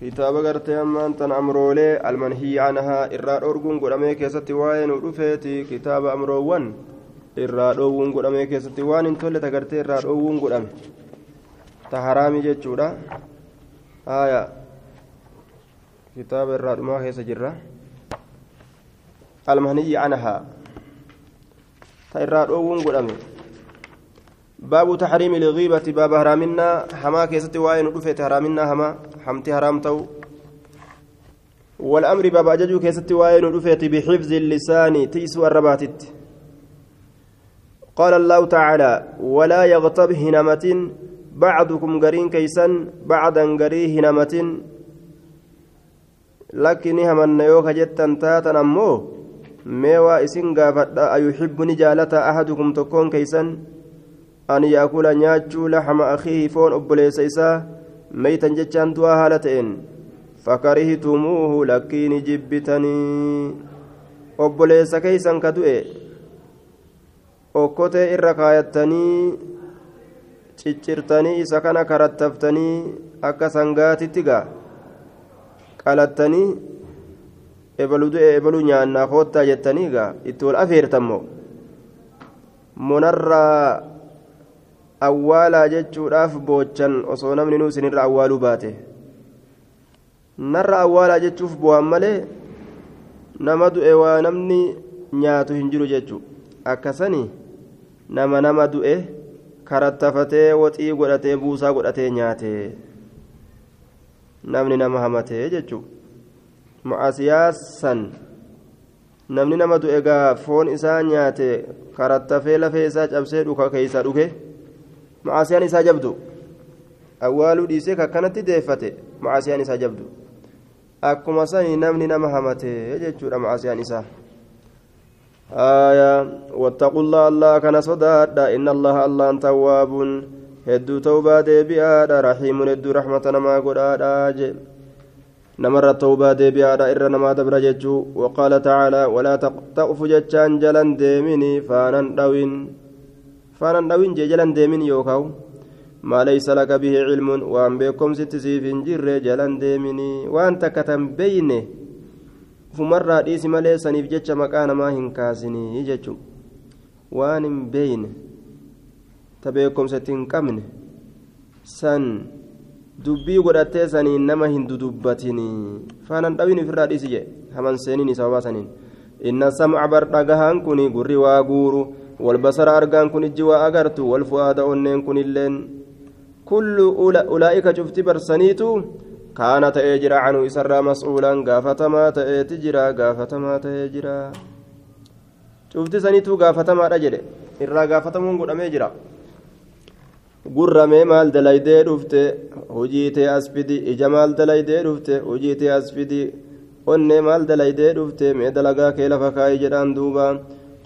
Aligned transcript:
kitaaba 0.00 0.42
gartee 0.42 0.76
ammaan 0.78 1.14
tan 1.18 1.32
amroolee 1.32 1.98
almanhiyyi 2.08 2.58
anahaa 2.60 3.08
irraa 3.16 3.38
dhoorguun 3.44 3.78
godhamee 3.82 4.14
keessatti 4.20 4.52
waa'ee 4.60 4.86
nu 4.90 4.96
dhufeeti 5.04 5.54
kitaaba 5.70 6.12
amroowwan 6.12 6.66
irraa 7.44 7.72
dhoowwuun 7.78 8.12
godhamee 8.16 8.46
keessatti 8.52 8.82
waan 8.90 9.06
hin 9.10 9.16
tolle 9.22 9.40
tagartee 9.44 9.80
irraa 9.84 10.00
dhoowwuun 10.04 10.38
godhame 10.44 10.68
ta 11.90 12.00
haraami 12.06 12.42
jechuudha 12.46 12.88
haya 14.10 14.42
kitaaba 16.14 16.54
irraa 16.60 16.76
dhumaa 16.82 17.00
keessa 17.06 17.22
jirra 17.30 17.50
almanhiyyi 19.54 19.96
anahaa 20.04 20.38
ta 22.12 22.22
irraa 22.28 22.46
dhoowwuun 22.52 22.84
godhame 22.86 23.14
باب 24.58 24.98
تحريم 24.98 25.34
الغيبة 25.34 25.86
باب 25.86 26.12
هرامنا. 26.12 26.84
حما 26.94 27.24
كيست 27.24 27.56
وين 27.56 27.92
دفت 27.94 28.20
هرامنا 28.20 28.72
هما 28.72 28.96
حمتي 29.24 29.52
هرام 29.52 29.80
تو 29.80 30.06
والأمر 31.78 32.28
باب 32.28 32.48
أججو 32.48 32.80
كيست 32.80 33.12
وين 33.12 33.52
دفت 33.52 33.84
بحفظ 33.84 34.32
اللسان 34.32 35.10
تيسو 35.10 35.46
الرباتت 35.46 36.12
قال 37.96 38.14
الله 38.14 38.40
تعالى 38.46 38.92
ولا 39.20 39.64
يغتب 39.64 40.12
هنمة 40.12 40.90
بعضكم 41.36 42.00
قرين 42.00 42.28
كيسا 42.30 42.66
بعدا 43.06 43.44
قري 43.60 43.98
هنمة. 43.98 44.34
لكن 46.52 46.98
همن 46.98 47.40
يوكا 47.40 47.72
جتا 47.72 48.06
تاتا 48.20 48.60
أمو 48.60 48.90
ميوا 49.66 50.24
إسن 50.24 50.58
أيحب 50.98 51.62
نجالة 51.62 52.12
أحدكم 52.30 52.72
تكون 52.72 53.10
كيسا. 53.10 53.42
An 54.48 54.64
yaakula 54.64 55.14
nyaachuu 55.14 55.68
laxama 55.68 56.10
akhiihi 56.14 56.48
foon 56.48 56.72
obboleessa 56.72 57.22
isaa 57.30 57.54
meeytan 58.12 58.56
jechaan 58.58 58.94
du'aa 58.96 59.16
haala 59.20 59.38
ta'een 59.46 59.70
fakarihitumuuhu 60.44 61.64
lakkiini 61.70 62.20
jibbitanii. 62.28 63.54
Obboleessa 64.38 65.00
keeysan 65.04 65.40
ka 65.42 65.50
du'e 65.56 65.76
okkotee 67.54 68.06
irra 68.14 68.32
kaayattanii 68.38 69.34
ciccirtanii 70.56 71.40
isa 71.42 71.60
kana 71.60 71.84
karattaftanii 71.84 72.94
akka 73.22 73.50
sangaatitti 73.50 74.22
gaa. 74.28 74.44
Qalattanii 75.84 76.48
ebalu 77.78 78.10
du'e 78.14 78.30
ebalu 78.38 78.60
nyaannaa 78.70 79.06
koottaa 79.12 79.44
jettanii 79.50 79.90
gaa. 79.90 80.14
Itti 80.24 80.44
wal 80.44 80.56
afeertammoo 80.64 81.22
monarraa 82.76 83.82
awwaalaa 85.00 85.68
jechuudhaaf 85.74 86.32
boochan 86.48 86.94
osoo 87.14 87.34
namni 87.34 87.58
nuu 87.58 87.68
isinirra 87.72 88.02
awwaaluu 88.02 88.38
baate 88.44 88.70
narra 90.54 90.78
awwaalaa 90.86 91.18
jechuuf 91.24 91.56
bu'aan 91.62 91.84
malee 91.92 92.16
nama 93.48 93.70
du'e 93.76 93.92
waa 94.00 94.16
namni 94.26 94.58
nyaatu 95.22 95.54
hin 95.58 95.70
jiru 95.74 95.86
jechuu 95.92 96.20
akkasani 96.72 97.22
nama 98.18 98.40
nama 98.46 98.66
du'e 98.74 98.94
karattafatee 99.70 100.52
waxii 100.62 100.92
godhatee 101.02 101.36
buusaa 101.44 101.72
godhatee 101.78 102.10
nyaate 102.18 102.52
namni 104.54 104.76
nama 104.82 105.00
hamatee 105.04 105.44
jechuu 105.54 105.82
ma'asiyaasan 106.84 108.02
namni 109.38 109.56
nama 109.62 109.78
du'e 109.78 110.02
gaa 110.10 110.34
foon 110.44 110.68
isaa 110.74 111.00
nyaate 111.12 111.48
karattafee 111.96 112.58
lafee 112.58 112.86
isaa 112.90 113.08
cabsee 113.14 113.44
dhuka 113.48 113.70
keeysaa 113.70 114.02
dhuge 114.08 114.26
macaasiyaan 115.30 115.68
isaa 115.70 115.86
jabdu 115.88 116.12
awwaaluu 117.28 117.66
dhiisee 117.72 117.98
kakkanatti 118.02 118.46
deeffate 118.52 118.94
macaasiyaan 119.26 119.66
isaa 119.66 119.80
jabdu 119.84 120.06
akkuma 121.10 121.46
sani 121.52 121.76
namni 121.84 122.06
nama 122.14 122.32
hamate 122.36 122.72
jechuudha 123.04 123.44
macaasiyaan 123.44 123.84
isaa 123.86 124.06
آية 125.48 126.12
واتقوا 126.52 127.02
الله 127.02 127.28
الله 127.28 127.52
كان 127.58 127.80
صداد 127.80 128.38
إن 128.38 128.68
الله 128.68 128.96
الله 129.04 129.28
تواب. 129.40 129.92
هدو 130.68 130.98
توبة 131.00 131.40
ديبيا 131.40 132.04
رحيم 132.04 132.58
هدو 132.68 132.90
رحمة 132.92 133.24
نما 133.24 133.54
قرآن 133.64 134.38
نمر 135.58 135.84
التوبة 135.90 136.32
ديبيا 136.32 136.76
إر 136.92 137.02
نما 137.08 137.32
دبر 137.32 137.54
وقال 138.14 138.52
تعالى 138.62 139.02
ولا 139.14 139.34
تقف 139.76 139.98
جتشان 140.04 140.58
جلن 140.60 140.96
ديمني 141.00 141.52
فانا 141.64 142.00
دوين. 142.18 142.52
فانا 143.58 143.88
دوين 143.90 144.14
جلن 144.14 144.50
ديمين 144.58 144.82
يوكاو 144.82 145.22
ما 146.10 146.24
ليس 146.24 146.48
لك 146.58 146.70
به 146.82 146.94
علم 147.08 147.28
وان 147.54 147.72
بكم 147.78 148.10
ست 148.18 148.36
سيف 148.44 148.64
جر 148.86 149.06
جلن 149.26 149.52
ديمني 149.62 150.10
وانت 150.34 150.62
كتم 150.76 151.02
بينه 151.18 151.60
fumarraa 152.76 153.22
dhiisi 153.26 153.48
malee 153.48 153.78
saniif 153.84 154.08
jecha 154.12 154.34
maqaa 154.40 154.66
namaa 154.70 154.90
hin 154.96 155.06
kaasinii 155.18 155.84
jechu 155.88 156.16
waan 157.18 157.44
hin 157.48 157.60
beeyne 157.74 158.08
ta 159.44 159.52
beekumsatti 159.56 160.12
hin 160.14 160.26
qabne 160.34 160.62
san 161.76 162.04
dubbii 163.06 163.38
godhattee 163.46 163.86
saniin 163.94 164.26
nama 164.30 164.50
hin 164.54 164.66
dudubbatinii 164.72 166.04
faanan 166.10 166.36
dhawin 166.40 166.62
ifirraa 166.64 166.86
dhiisi 166.92 167.12
jedhe 167.14 167.56
haman 167.56 167.80
seeniin 167.84 168.14
sababaa 168.20 168.44
saniin 168.46 168.68
inna 169.32 169.50
samca 169.60 169.88
bar 169.94 170.04
dhagahaan 170.14 170.62
kun 170.68 170.84
gurri 170.98 171.16
waa 171.24 171.40
guuru 171.50 171.82
والبصر 172.20 172.68
أرجان 172.76 173.06
كن 173.12 173.24
الجوا 173.24 173.66
أجرت 173.66 173.98
والفؤاد 174.00 174.58
أنين 174.70 175.02
كن 175.06 175.18
اللين 175.24 175.54
كل 176.50 176.76
أولئك 177.32 177.66
شفت 177.76 177.96
برسنيتو 178.06 178.70
كان 179.38 179.64
تأجر 179.76 180.12
عنه 180.24 180.38
إسر 180.46 180.72
مسؤولا 180.88 181.32
قافتما 181.48 182.04
تأجر 182.16 182.76
قافتما 183.00 183.52
تأجر 183.64 184.06
شفت 185.72 185.94
سنيتو 186.04 186.32
قافتما 186.42 186.84
رجل 186.94 187.14
إرى 187.62 187.82
قافتمون 187.92 188.34
قد 188.40 188.50
أميجرا 188.54 188.90
gurramee 190.56 191.04
maal 191.10 191.28
dalaydee 191.36 191.80
dhufte 191.86 192.20
hojiitee 192.76 193.26
asfidi 193.38 193.76
ija 193.92 194.08
maal 194.14 194.30
dalaydee 194.38 194.78
dhufte 194.86 195.14
hojiitee 195.28 195.72
asfidi 195.78 196.20
onnee 196.92 197.20
maal 197.26 197.42
dalaydee 197.50 197.90
dhufte 197.98 198.26
mee 198.38 198.50
dalagaa 198.58 198.92
kee 198.98 199.08
lafa 199.12 199.30
duuba 199.96 200.26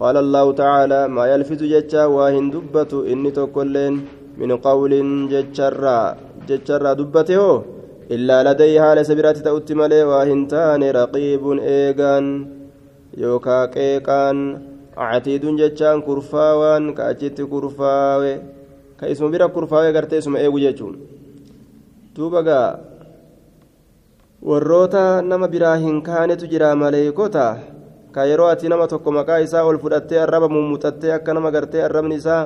قال 0.03 0.17
الله 0.25 0.47
تعالى 0.63 1.01
ما 1.17 1.25
يلفظ 1.33 1.61
جتشا 1.73 2.05
واهن 2.15 2.47
دبة 2.55 2.93
إني 3.13 3.31
تقولين 3.39 3.95
من 4.41 4.51
قول 4.67 4.93
جتشرا 5.33 6.01
جتشرا 6.49 6.93
دبته 7.01 7.43
إلا 8.15 8.37
لدي 8.47 8.81
حال 8.83 8.99
سبيرات 9.09 9.39
تأتي 9.47 9.75
ملي 9.79 10.03
واهنتان 10.11 10.83
رقيب 10.99 11.45
إيغان 11.71 12.27
يوكا 13.23 13.59
كيكان 13.75 14.37
عتيد 14.97 15.45
جتشان 15.61 15.97
كرفاوان 16.07 16.83
كأجت 16.97 17.39
كرفاوي. 17.53 18.35
كاسم 18.99 19.31
بيرا 19.31 19.47
كرفاوي 19.55 19.89
قرتي 19.97 20.19
اسم 20.19 20.37
إيغو 20.37 20.59
جتشون 20.65 20.95
توبقا 22.15 22.63
warroota 24.43 25.23
nama 25.23 25.47
biraa 25.49 25.77
hin 25.79 26.03
kaanetu 26.07 26.47
jira 26.53 26.75
maleeykota 26.79 27.45
ka 28.13 28.27
yeroo 28.29 28.49
ati 28.53 28.69
nama 28.69 28.87
tokko 28.89 29.11
maqaa 29.19 29.41
isaa 29.41 29.65
ol 29.65 29.79
fudhattee 29.83 30.19
arraba 30.25 30.49
mummuxattee 30.55 31.13
akka 31.17 31.35
nama 31.35 31.51
gartee 31.51 31.83
arrabni 31.85 32.17
isaa 32.21 32.43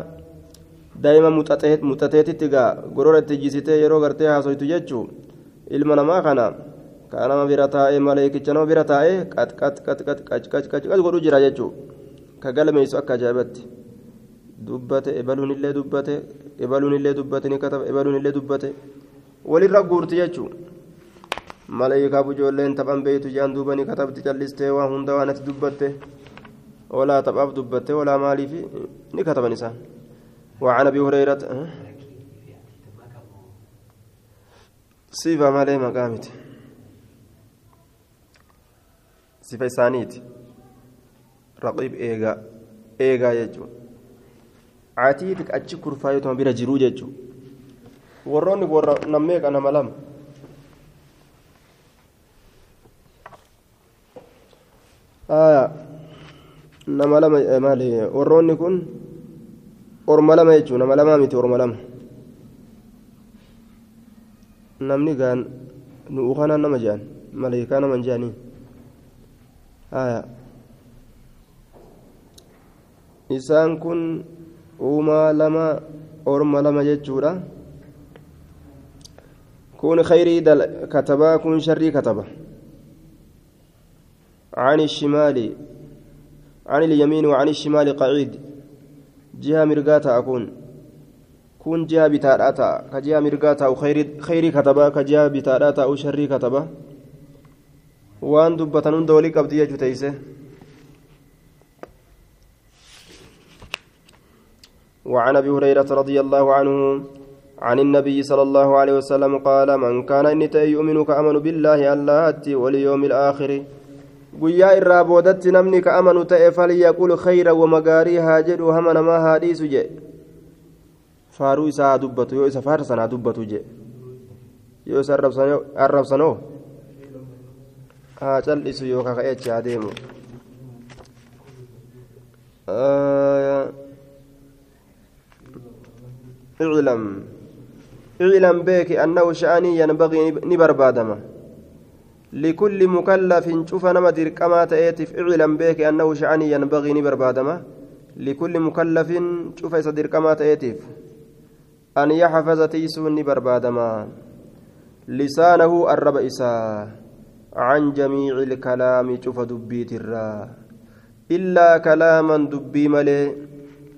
daa'ima 1.03 1.31
muxateetitti 1.37 2.49
gaa 2.55 2.69
gorora 2.97 3.19
itti 3.23 3.39
jisitee 3.43 3.79
yeroo 3.83 4.01
gartee 4.05 4.29
haasoytu 4.33 4.69
jechuu? 4.73 5.05
Ilma 5.71 5.97
namaa 5.97 6.21
kana 6.27 6.45
ka 7.11 7.29
nama 7.29 7.47
bira 7.51 7.67
taa'ee 7.75 7.99
maleekicha 8.09 8.55
nama 8.55 8.67
bira 8.67 8.85
taa'ee 8.93 9.17
qac 9.35 10.87
godhu 11.07 11.21
jira 11.27 11.41
jechuu? 11.47 11.71
Ka 12.41 12.53
galmeessu 12.53 12.99
akka 13.01 13.15
ajaa'ibatti. 13.15 13.67
Dubbate 14.67 15.19
ebaluun 15.21 15.51
illee 15.57 15.73
dubbate 15.79 16.15
ebaluun 16.65 16.95
illee 16.99 17.15
dubbate 17.19 17.49
ni 17.49 17.59
kataba 17.59 17.85
ebaluun 17.91 18.17
illee 18.21 18.33
dubbate. 18.39 18.69
Walirra 19.45 19.83
guurti 19.83 20.17
jechuu 20.23 20.49
maleekaa 21.68 22.24
bujoolleen 22.28 22.76
taphan 22.76 23.04
beeytu 23.06 23.30
jaan 23.38 23.54
duuba 23.56 23.76
ni 23.76 23.86
katabdi 23.86 24.26
callistee 24.26 24.72
waan 24.78 24.92
hunda 24.94 25.16
waan 25.18 25.30
ati 25.30 25.48
dubbatte 25.48 25.88
walaa 27.00 27.22
taphaaf 27.28 27.56
dubbatte 27.58 27.92
walaa 28.00 28.18
maaliif 28.26 28.52
ni 29.14 29.24
kataban 29.24 29.58
isaan 29.60 29.76
وعن 30.62 30.88
ابي 30.88 31.00
هريره 31.00 31.42
صفه 35.12 35.50
مالي 35.50 35.78
مقامت 35.78 36.26
صفه 39.42 39.68
ثانيت 39.68 40.14
رقيب 41.64 41.94
ايغا 41.94 42.34
ايغا 43.02 43.32
يجو 43.40 43.66
عاتيتك 44.98 45.52
اتشي 45.52 45.78
كرفايتهم 45.78 46.38
بلا 46.38 46.52
جرو 46.52 46.76
يجو 46.76 47.08
وروني 48.26 48.66
ور 48.66 48.88
نميك 49.08 49.44
انا 49.50 49.60
ملام 49.60 49.88
nama 55.29 57.17
lama 57.21 57.39
maali 57.61 57.89
warroonni 58.15 58.55
kun 58.57 58.75
orma 60.07 60.37
lama 60.37 60.55
jechuun 60.55 60.79
nama 60.79 60.95
lamaa 60.97 61.19
miti 61.19 61.37
orma 61.37 61.59
lama 61.59 61.77
namni 64.81 65.13
gaan 65.19 65.41
nu'ukanaan 66.11 66.61
nama 66.63 66.79
je'an 66.79 67.01
maleekaa 67.35 67.81
nama 67.81 67.99
haya 69.91 70.21
isaan 73.31 73.79
kun 73.83 74.23
uumaa 74.79 75.33
lama 75.35 75.83
orma 76.27 76.63
lama 76.63 76.85
jechuudha 76.87 77.43
kun 79.77 79.99
khayrii 80.07 80.43
katabaa 80.89 81.39
kun 81.43 81.59
sharrii 81.61 81.91
kataba 81.91 82.25
عن 84.57 84.81
الشمال 84.81 85.53
عن 86.67 86.83
اليمين 86.83 87.27
وعن 87.27 87.49
الشمال 87.49 87.97
قعيد. 87.97 88.41
جهة 89.41 89.65
مرقاتا 89.65 90.19
أكون. 90.19 90.53
كون 91.59 91.87
جهة 91.87 92.09
بتاراتا. 92.09 92.89
كجهة 92.93 93.21
مرقاتا 93.21 93.65
أو 93.67 93.75
خيري, 93.75 94.51
كتبا. 94.51 94.89
كجهة 94.89 95.29
بتاراتا 95.29 95.83
أو 95.83 95.95
شري 95.95 96.27
كتبا. 96.27 96.69
وان 98.23 98.57
دبتنون 98.57 99.07
دولي 99.07 99.29
قبضية 99.29 99.65
جتيسة. 99.65 100.15
وعن 105.07 105.37
أبي 105.37 105.51
هريرة 105.51 105.87
رضي 105.91 106.21
الله 106.21 106.55
عنه 106.55 107.05
عن 107.59 107.79
النبي 107.79 108.23
صلى 108.23 108.43
الله 108.43 108.79
عليه 108.79 108.93
وسلم 108.93 109.39
قال 109.39 109.79
من 109.79 110.03
كان 110.03 110.27
إني 110.27 110.51
يؤمن 110.55 111.05
كأمن 111.05 111.39
بالله 111.39 111.93
الله 111.93 112.57
واليوم 112.57 113.05
الآخر 113.05 113.51
guyyaa 114.41 114.73
irraa 114.81 115.05
boodatti 115.05 115.53
namni 115.53 115.83
ka 115.83 115.97
amanu 115.99 116.25
ta'e 116.25 116.51
falyaqul 116.53 117.17
khayra 117.25 117.55
wama 117.55 117.81
gaarii 117.81 118.19
haa 118.27 118.43
jedhu 118.43 118.73
hama 118.73 118.95
namaa 118.99 119.21
haa 119.21 119.39
dhiisu 119.45 119.69
je 119.69 119.83
faaruu 121.39 121.69
isaa 121.69 121.93
haa 121.93 121.99
dubbatu 121.99 122.35
yoo 122.41 122.47
isa 122.53 122.63
faarsan 122.63 122.99
haa 122.99 123.09
dubbatu 123.15 123.45
je 123.45 123.65
yoo 124.87 125.01
isa 125.01 125.15
arrabsanoo 125.77 126.35
haa 128.21 128.43
cal'isu 128.43 128.87
yoo 128.93 129.05
kaka'echi 129.09 129.51
haa 129.51 129.63
deemu 129.63 129.91
اعلم 136.61 137.03
اعلم 138.21 138.57
بك 138.63 138.93
أنه 138.93 139.33
شأني 139.33 139.79
ينبغي 139.79 140.31
نبربادما 140.31 141.36
لكل 142.33 142.89
مكلف 142.89 143.47
شوف 143.71 143.87
نما 143.87 144.11
درقما 144.11 144.65
تأتف 144.65 145.15
إعلم 145.15 145.57
بك 145.57 145.81
أنه 145.81 146.15
شأني 146.15 146.51
ينبغي 146.53 146.93
نبربادما. 146.93 147.63
لكل 148.17 148.61
مكلف 148.61 149.09
شوف 149.57 149.75
درقما 149.77 150.35
تأتف 150.35 150.79
أن 151.99 152.11
يحفظ 152.11 152.61
تيسون 152.63 153.15
نبربادما. 153.15 154.09
لسانه 155.09 155.93
الرب 155.93 156.17
إساه 156.17 156.89
عن 157.57 157.93
جميع 157.93 158.35
الكلام 158.39 159.21
شوف 159.23 159.41
دبيت 159.41 159.93
الرا 159.93 160.51
إلا 161.31 161.79
كلاما 161.79 162.37
دبي 162.37 162.89
ملي. 162.89 163.23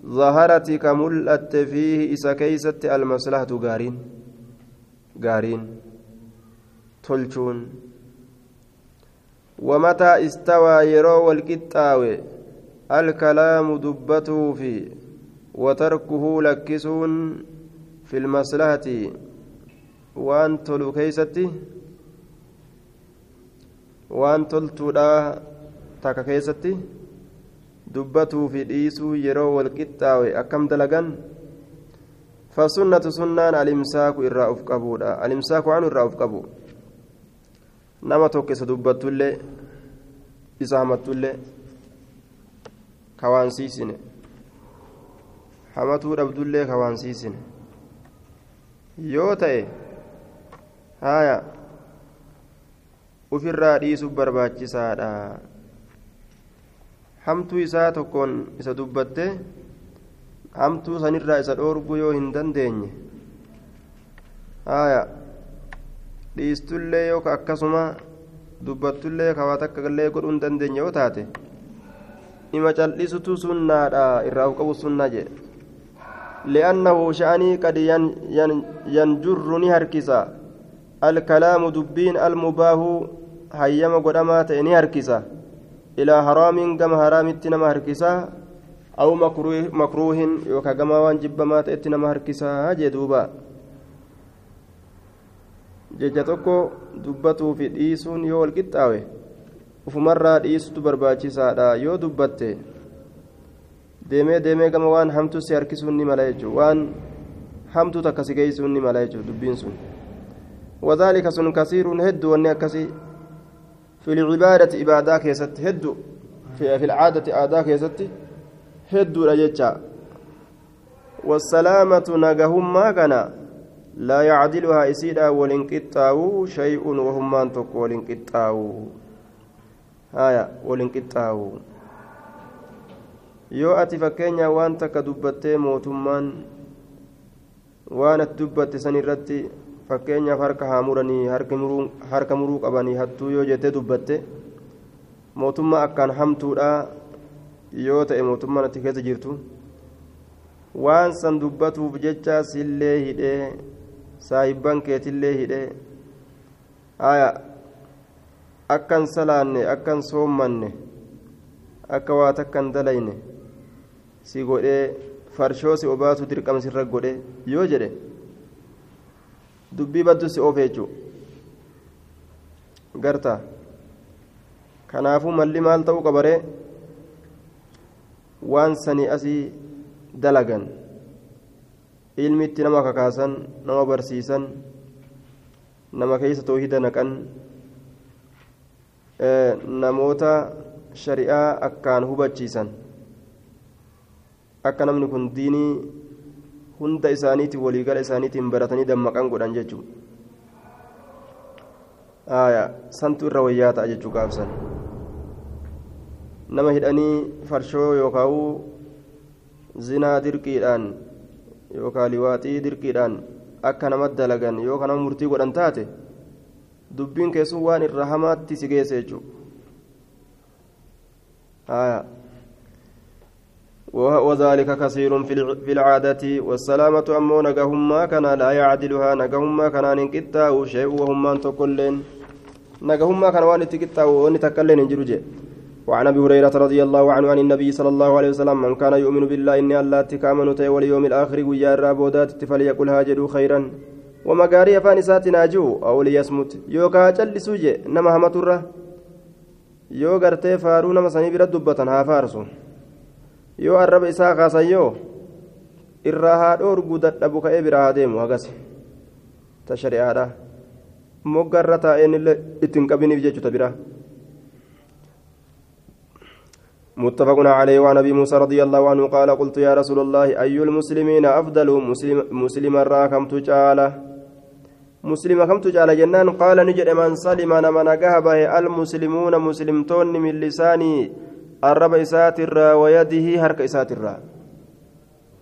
ظهرت 0.07 0.71
كملأت 0.71 1.57
فيه 1.57 2.13
إسا 2.13 2.33
كيست 2.33 2.85
المصلحة 2.85 3.51
غارين. 3.53 3.99
غارين. 5.25 5.63
تلشون 7.03 7.88
ومتى 9.63 10.27
استوى 10.27 10.93
يرو 10.93 11.27
والكتاوي 11.29 12.21
الكلام 12.93 13.77
دبته 13.77 14.53
في 14.53 14.89
وتركه 15.55 16.43
لكسون 16.43 17.13
في 18.05 18.17
المصلحة 18.17 18.87
وأن 20.17 20.65
تلو 20.65 20.93
كيستي 20.93 21.51
وأن 24.11 24.49
تلتو 24.49 24.91
تاكا 26.03 26.23
كيستي 26.23 26.77
dubbatuu 27.95 28.49
fi 28.53 28.65
dhiisuu 28.69 29.15
yeroo 29.17 29.51
walqixxaawe 29.57 30.33
akkam 30.41 30.69
dalagan 30.69 31.07
fasunnatu 32.57 33.13
sunnaan 33.19 33.55
alimsaaku 33.61 34.27
irraa 34.29 34.49
uf 34.55 34.61
qabuudha 34.71 35.15
alimsaaku 35.27 35.73
anu 35.77 35.89
irraa 35.91 36.05
uf 36.11 36.17
qabu 36.23 36.41
nama 38.03 38.29
tokko 38.29 38.53
isa 38.53 38.67
dubbattullee 38.69 39.33
isa 40.61 40.79
hamattullee 40.79 41.35
kawaansiisine 43.17 43.95
hamatuu 45.75 46.17
dhabdullee 46.21 46.65
kawaansiisine 46.67 47.37
yoo 49.15 49.35
ta'e 49.37 49.61
haya 51.01 51.37
ufirraa 53.31 53.79
dhiisuu 53.81 54.09
barbaachisaadha. 54.11 55.09
Hamtuu 57.27 57.59
isaa 57.59 57.93
tokkoon 57.93 58.33
isa 58.59 58.75
dubbatte 58.77 59.27
hamtuu 60.61 60.99
sanirraa 61.03 61.39
isa 61.45 61.55
dhoorguu 61.59 61.97
yoo 62.01 62.13
hin 62.17 62.31
dandeenye 62.35 62.89
haya 64.65 65.03
dhiistullee 66.39 67.05
yookaan 67.09 67.35
akkasuma 67.39 67.83
dubbattullee 68.67 69.35
kaawwata 69.35 69.65
akka 69.71 69.83
gallee 69.87 70.11
godhuun 70.17 70.41
dandeenye 70.43 70.81
yoo 70.85 70.91
taate 70.99 71.27
ima 72.53 72.73
cal'isutu 72.73 73.37
sunnaadha 73.45 74.05
irraa 74.29 74.49
qabu 74.59 74.75
sunnaa 74.75 75.09
jedhe. 75.15 75.31
Li'annahu 76.55 77.13
sha'anii 77.21 77.59
qad 77.65 77.77
yanjurru 78.97 79.59
ni 79.59 79.69
harkisa. 79.69 80.29
Alkalaamu 81.09 81.71
dubbiin 81.77 82.17
almubaahu 82.17 82.89
hayyama 83.51 84.01
godhamaa 84.01 84.45
ta'e 84.45 84.63
ni 84.63 84.73
harkisa. 84.73 85.23
Ilaa 85.97 86.23
haraamiin 86.23 86.77
gama 86.79 86.97
haraamitti 87.03 87.51
nama 87.51 87.67
harkisa. 87.67 88.13
Aw 88.97 89.11
makruuhin 89.15 90.31
yookaan 90.49 90.77
gama 90.77 91.01
waan 91.05 91.21
jibbamaa 91.21 91.63
ta'etti 91.63 91.89
nama 91.91 92.09
harkisa 92.09 92.75
jee 92.81 92.91
duubaa 92.91 93.29
jecha 95.99 96.25
tokko 96.25 96.55
dubbatuu 97.05 97.55
fi 97.55 97.69
dhiisuun 97.69 98.25
yoo 98.25 98.41
wal 98.41 98.53
qixxaawe 98.53 99.01
ufumarraa 99.87 100.39
dhiisutu 100.45 100.81
barbaachisaadha 100.81 101.75
yoo 101.77 101.99
dubbatte 101.99 102.49
deemee 104.11 104.41
deemee 104.41 104.71
gama 104.71 104.89
waan 104.95 105.11
hamtu 105.11 105.41
si 105.41 105.55
harkisuun 105.55 105.97
ni 105.97 106.05
mala 106.05 106.33
jechuun 106.33 106.55
waan 106.61 106.89
hamtu 107.75 108.03
takka 108.03 108.25
si 108.25 108.35
geessuun 108.35 108.73
ni 108.73 108.81
mala 108.81 109.05
jechuun 109.07 109.27
dubbiin 109.27 109.57
sun 109.57 109.73
wadaalika 110.83 111.31
sun 111.31 111.53
kasiiruun 111.53 112.01
hedduu 112.07 112.31
wanni 112.31 112.49
akkasii 112.49 112.89
في 114.05 114.13
العبادة 114.13 114.83
إبادة 114.83 115.19
كيست 115.19 115.61
هدو 115.61 115.95
في, 116.59 116.79
في 116.79 116.85
العادة 116.85 117.45
آداء 117.45 117.63
كيست 117.63 118.09
هدو 118.93 119.25
رجتشا 119.25 119.81
والسلامة 121.25 122.05
نجهم 122.09 122.73
ما 122.73 122.91
كان 122.93 123.13
لا 123.97 124.23
يعدلها 124.23 124.91
إسيدا 124.91 125.29
والانقطاع 125.29 126.45
شيء 126.47 126.87
وهم 126.87 127.31
من 127.31 127.53
تقول 127.53 127.69
والانقطاع 127.75 128.53
هايا 130.15 130.45
والانقطاع 130.65 131.53
yoo 133.51 133.77
ati 133.81 133.97
fakkeenya 133.99 134.51
waan 134.53 134.77
takka 134.77 135.01
dubbattee 135.03 135.57
mootummaan 135.57 136.45
waan 137.99 138.21
ati 138.21 138.35
dubbatte 138.37 138.77
san 138.79 138.97
irratti 139.01 139.39
fakkeenyaaf 139.89 140.41
harka 140.45 140.69
haa 140.69 140.83
muranii 140.89 141.25
harka 142.13 142.37
muruu 142.37 142.59
qabanii 142.65 142.97
hattuu 143.01 143.31
yoo 143.31 143.45
jettee 143.51 143.71
dubbatte 143.77 144.21
mootummaa 145.35 145.81
akkaan 145.87 146.13
hamtuudha 146.19 146.69
yoo 147.87 148.05
ta'e 148.05 148.23
mootummaan 148.31 148.69
ati 148.69 148.85
keessa 148.85 149.07
jirtu 149.09 149.39
waan 150.85 151.17
san 151.23 151.41
dubbatuuf 151.41 151.97
jecha 152.05 152.37
sillee 152.53 152.97
hidhee 153.07 153.41
saahibban 154.27 154.83
keetillee 154.87 155.35
hidhee 155.41 155.69
haya 156.99 157.29
akkan 158.77 159.07
salaanne 159.15 159.61
akkan 159.75 160.03
soommanne 160.11 160.69
akka 161.89 162.15
waa 162.21 162.33
takkan 162.39 162.73
dalayne 162.75 163.15
si 164.31 164.45
godhee 164.49 164.83
farshoo 165.37 165.77
si 165.81 165.87
obaatu 165.95 166.27
dirqamsirra 166.31 166.85
godhe 166.95 167.13
yoo 167.47 167.67
jedhe 167.73 167.89
dubbii 169.77 170.05
baddu 170.09 170.29
si 170.35 170.41
oofe 170.41 170.63
jechuudha 170.69 171.07
garta 173.05 173.33
kanaafuu 174.91 175.33
malli 175.39 175.61
maal 175.61 175.83
ta'uu 175.85 176.03
qabaree? 176.07 176.39
Waan 178.53 178.75
sanii 178.85 179.09
asii 179.15 179.53
dalagan 180.23 180.65
ilmitti 182.19 182.63
nama 182.67 182.83
kakaasan 182.83 183.33
nama 183.65 183.83
barsiisan 183.87 184.45
nama 185.93 186.19
keessa 186.19 186.43
toohida 186.49 186.81
naqan 186.83 187.11
namoota 189.85 190.33
shari'aa 191.05 191.59
akkaan 191.69 192.07
hubachiisan 192.11 192.69
akka 194.71 194.87
namni 194.91 195.07
kun 195.15 195.25
diinii 195.37 195.71
hunda 196.81 197.09
isaaniitiin 197.17 197.63
waliigala 197.67 198.01
isaaniitiin 198.07 198.51
baratanii 198.51 198.89
dammaqan 198.91 199.31
godhan 199.35 199.55
jechuudha 199.59 199.95
santu 203.01 203.27
irra 203.31 203.41
wayyaa 203.49 203.73
ta'a 203.79 203.91
jechuu 203.95 204.13
gaafsan 204.17 204.51
nama 206.61 206.71
hidhanii 206.77 207.15
farshoo 207.51 207.91
yookaan 208.01 208.35
zinaa 209.91 210.19
dirqiidhaan 210.25 210.85
yookaan 211.76 212.12
liwaaxii 212.12 212.64
dirqiidhaan 212.66 213.14
akka 213.70 213.90
namatti 213.90 214.18
dalagan 214.18 214.60
yookaan 214.70 214.90
nama 214.94 215.06
murtii 215.06 215.32
godhan 215.32 215.54
taate 215.60 215.88
dubbiin 216.98 217.32
keessuun 217.38 217.64
waan 217.68 217.88
irra 217.88 218.12
hamaatti 218.12 218.60
si 218.60 218.68
geesse 218.68 218.96
jechuudha. 219.02 219.44
وذلك 223.94 224.70
كثير 224.78 225.24
في 225.66 225.72
العادة 225.72 226.24
والسلامة 226.42 227.08
أمو 227.18 227.42
نجهما 227.42 228.06
كان 228.06 228.26
لا 228.26 228.52
يعدلها 228.52 229.16
نجهما 229.16 229.70
كان 229.70 229.86
نكتا 229.98 230.66
شيء 230.66 230.88
وهم 230.88 231.28
أن 231.28 231.42
تقولين 231.42 232.04
نجهما 232.82 233.30
كان 233.30 233.44
وان 233.44 233.70
تكتا 233.70 234.04
وان 234.04 234.40
تكلين 234.40 234.88
جروجه 234.88 235.22
وعن 235.89 236.07
ابي 236.07 236.19
هريره 236.25 236.55
رضي 236.65 236.81
الله 236.83 237.05
عنه 237.13 237.27
عن 237.33 237.39
النبي 237.39 237.69
صلى 237.73 237.89
الله 237.89 238.11
عليه 238.19 238.31
وسلم 238.35 238.57
من 238.63 238.75
كان 238.81 238.93
يؤمن 239.05 239.25
بالله 239.31 239.59
اني 239.59 239.81
الله 239.81 240.01
تكامن 240.13 240.49
واليوم 240.75 241.05
الآخر 241.11 241.39
ويا 241.49 241.75
الرابودات 241.75 242.45
فليقل 242.45 242.89
هاجروا 242.95 243.29
خيرا 243.35 243.61
ومغاري 244.29 244.81
فانسات 244.85 245.25
ناجو 245.29 245.67
أو 245.89 245.97
ليصمت 246.07 246.51
يوكا 246.69 247.11
جلسوجه 247.17 247.75
نما 247.95 248.11
همتره 248.17 248.57
gartee 250.23 250.59
faaruu 250.59 250.93
nama 250.93 251.11
sanii 251.11 251.31
bira 251.31 251.47
dubbatan 251.53 251.89
haa 251.89 252.05
faarsu 252.05 252.47
yoo 253.67 253.77
arraba 253.77 254.09
isaa 254.09 254.37
kaasan 254.37 254.71
yoo 254.71 254.91
irraa 256.05 256.37
haa 256.43 256.57
dhoorgu 256.61 256.99
dadhabu 257.05 257.41
ka'ee 257.41 257.63
biraa 257.67 257.85
haa 257.85 257.95
deemu 257.99 258.21
hagasi 258.23 258.51
ta 259.67 259.77
shari'aadha 259.83 260.29
moggarra 261.25 261.79
taa'een 261.87 262.15
illee 262.19 262.37
ittiin 262.67 262.89
qabiniif 262.91 263.23
jechuuta 263.27 263.51
biraa 263.57 263.73
متفق 266.99 267.39
عليه 267.39 267.79
وعن 267.79 267.97
أبي 267.99 268.13
موسى 268.13 268.37
رضي 268.37 268.63
الله 268.63 268.91
عنه 268.91 269.07
قال 269.07 269.31
قلت 269.31 269.57
يا 269.59 269.75
رسول 269.75 269.99
الله 269.99 270.41
أي 270.43 270.57
المسلمين 270.63 271.25
أفضل 271.27 271.69
مسلم 271.91 272.25
مسلم 272.31 272.77
راكم 272.77 273.23
تجاله 273.29 273.91
مسلم 275.05 275.45
كم 275.45 275.61
تجعل 275.61 275.97
جنان؟ 275.97 276.31
قال 276.31 276.67
نجد 276.67 276.89
من 276.91 277.15
سلم 277.15 277.49
من 277.75 277.85
نجهبه 277.91 278.59
المسلمون 278.59 279.39
مسلمتون 279.39 280.07
من 280.25 280.41
لساني 280.41 281.13
الرب 281.65 281.95
إسات 281.95 282.41
الرا 282.41 282.73
ويده 282.73 283.27
هرك 283.43 283.61
إسات 283.61 283.93
الرا 283.93 284.15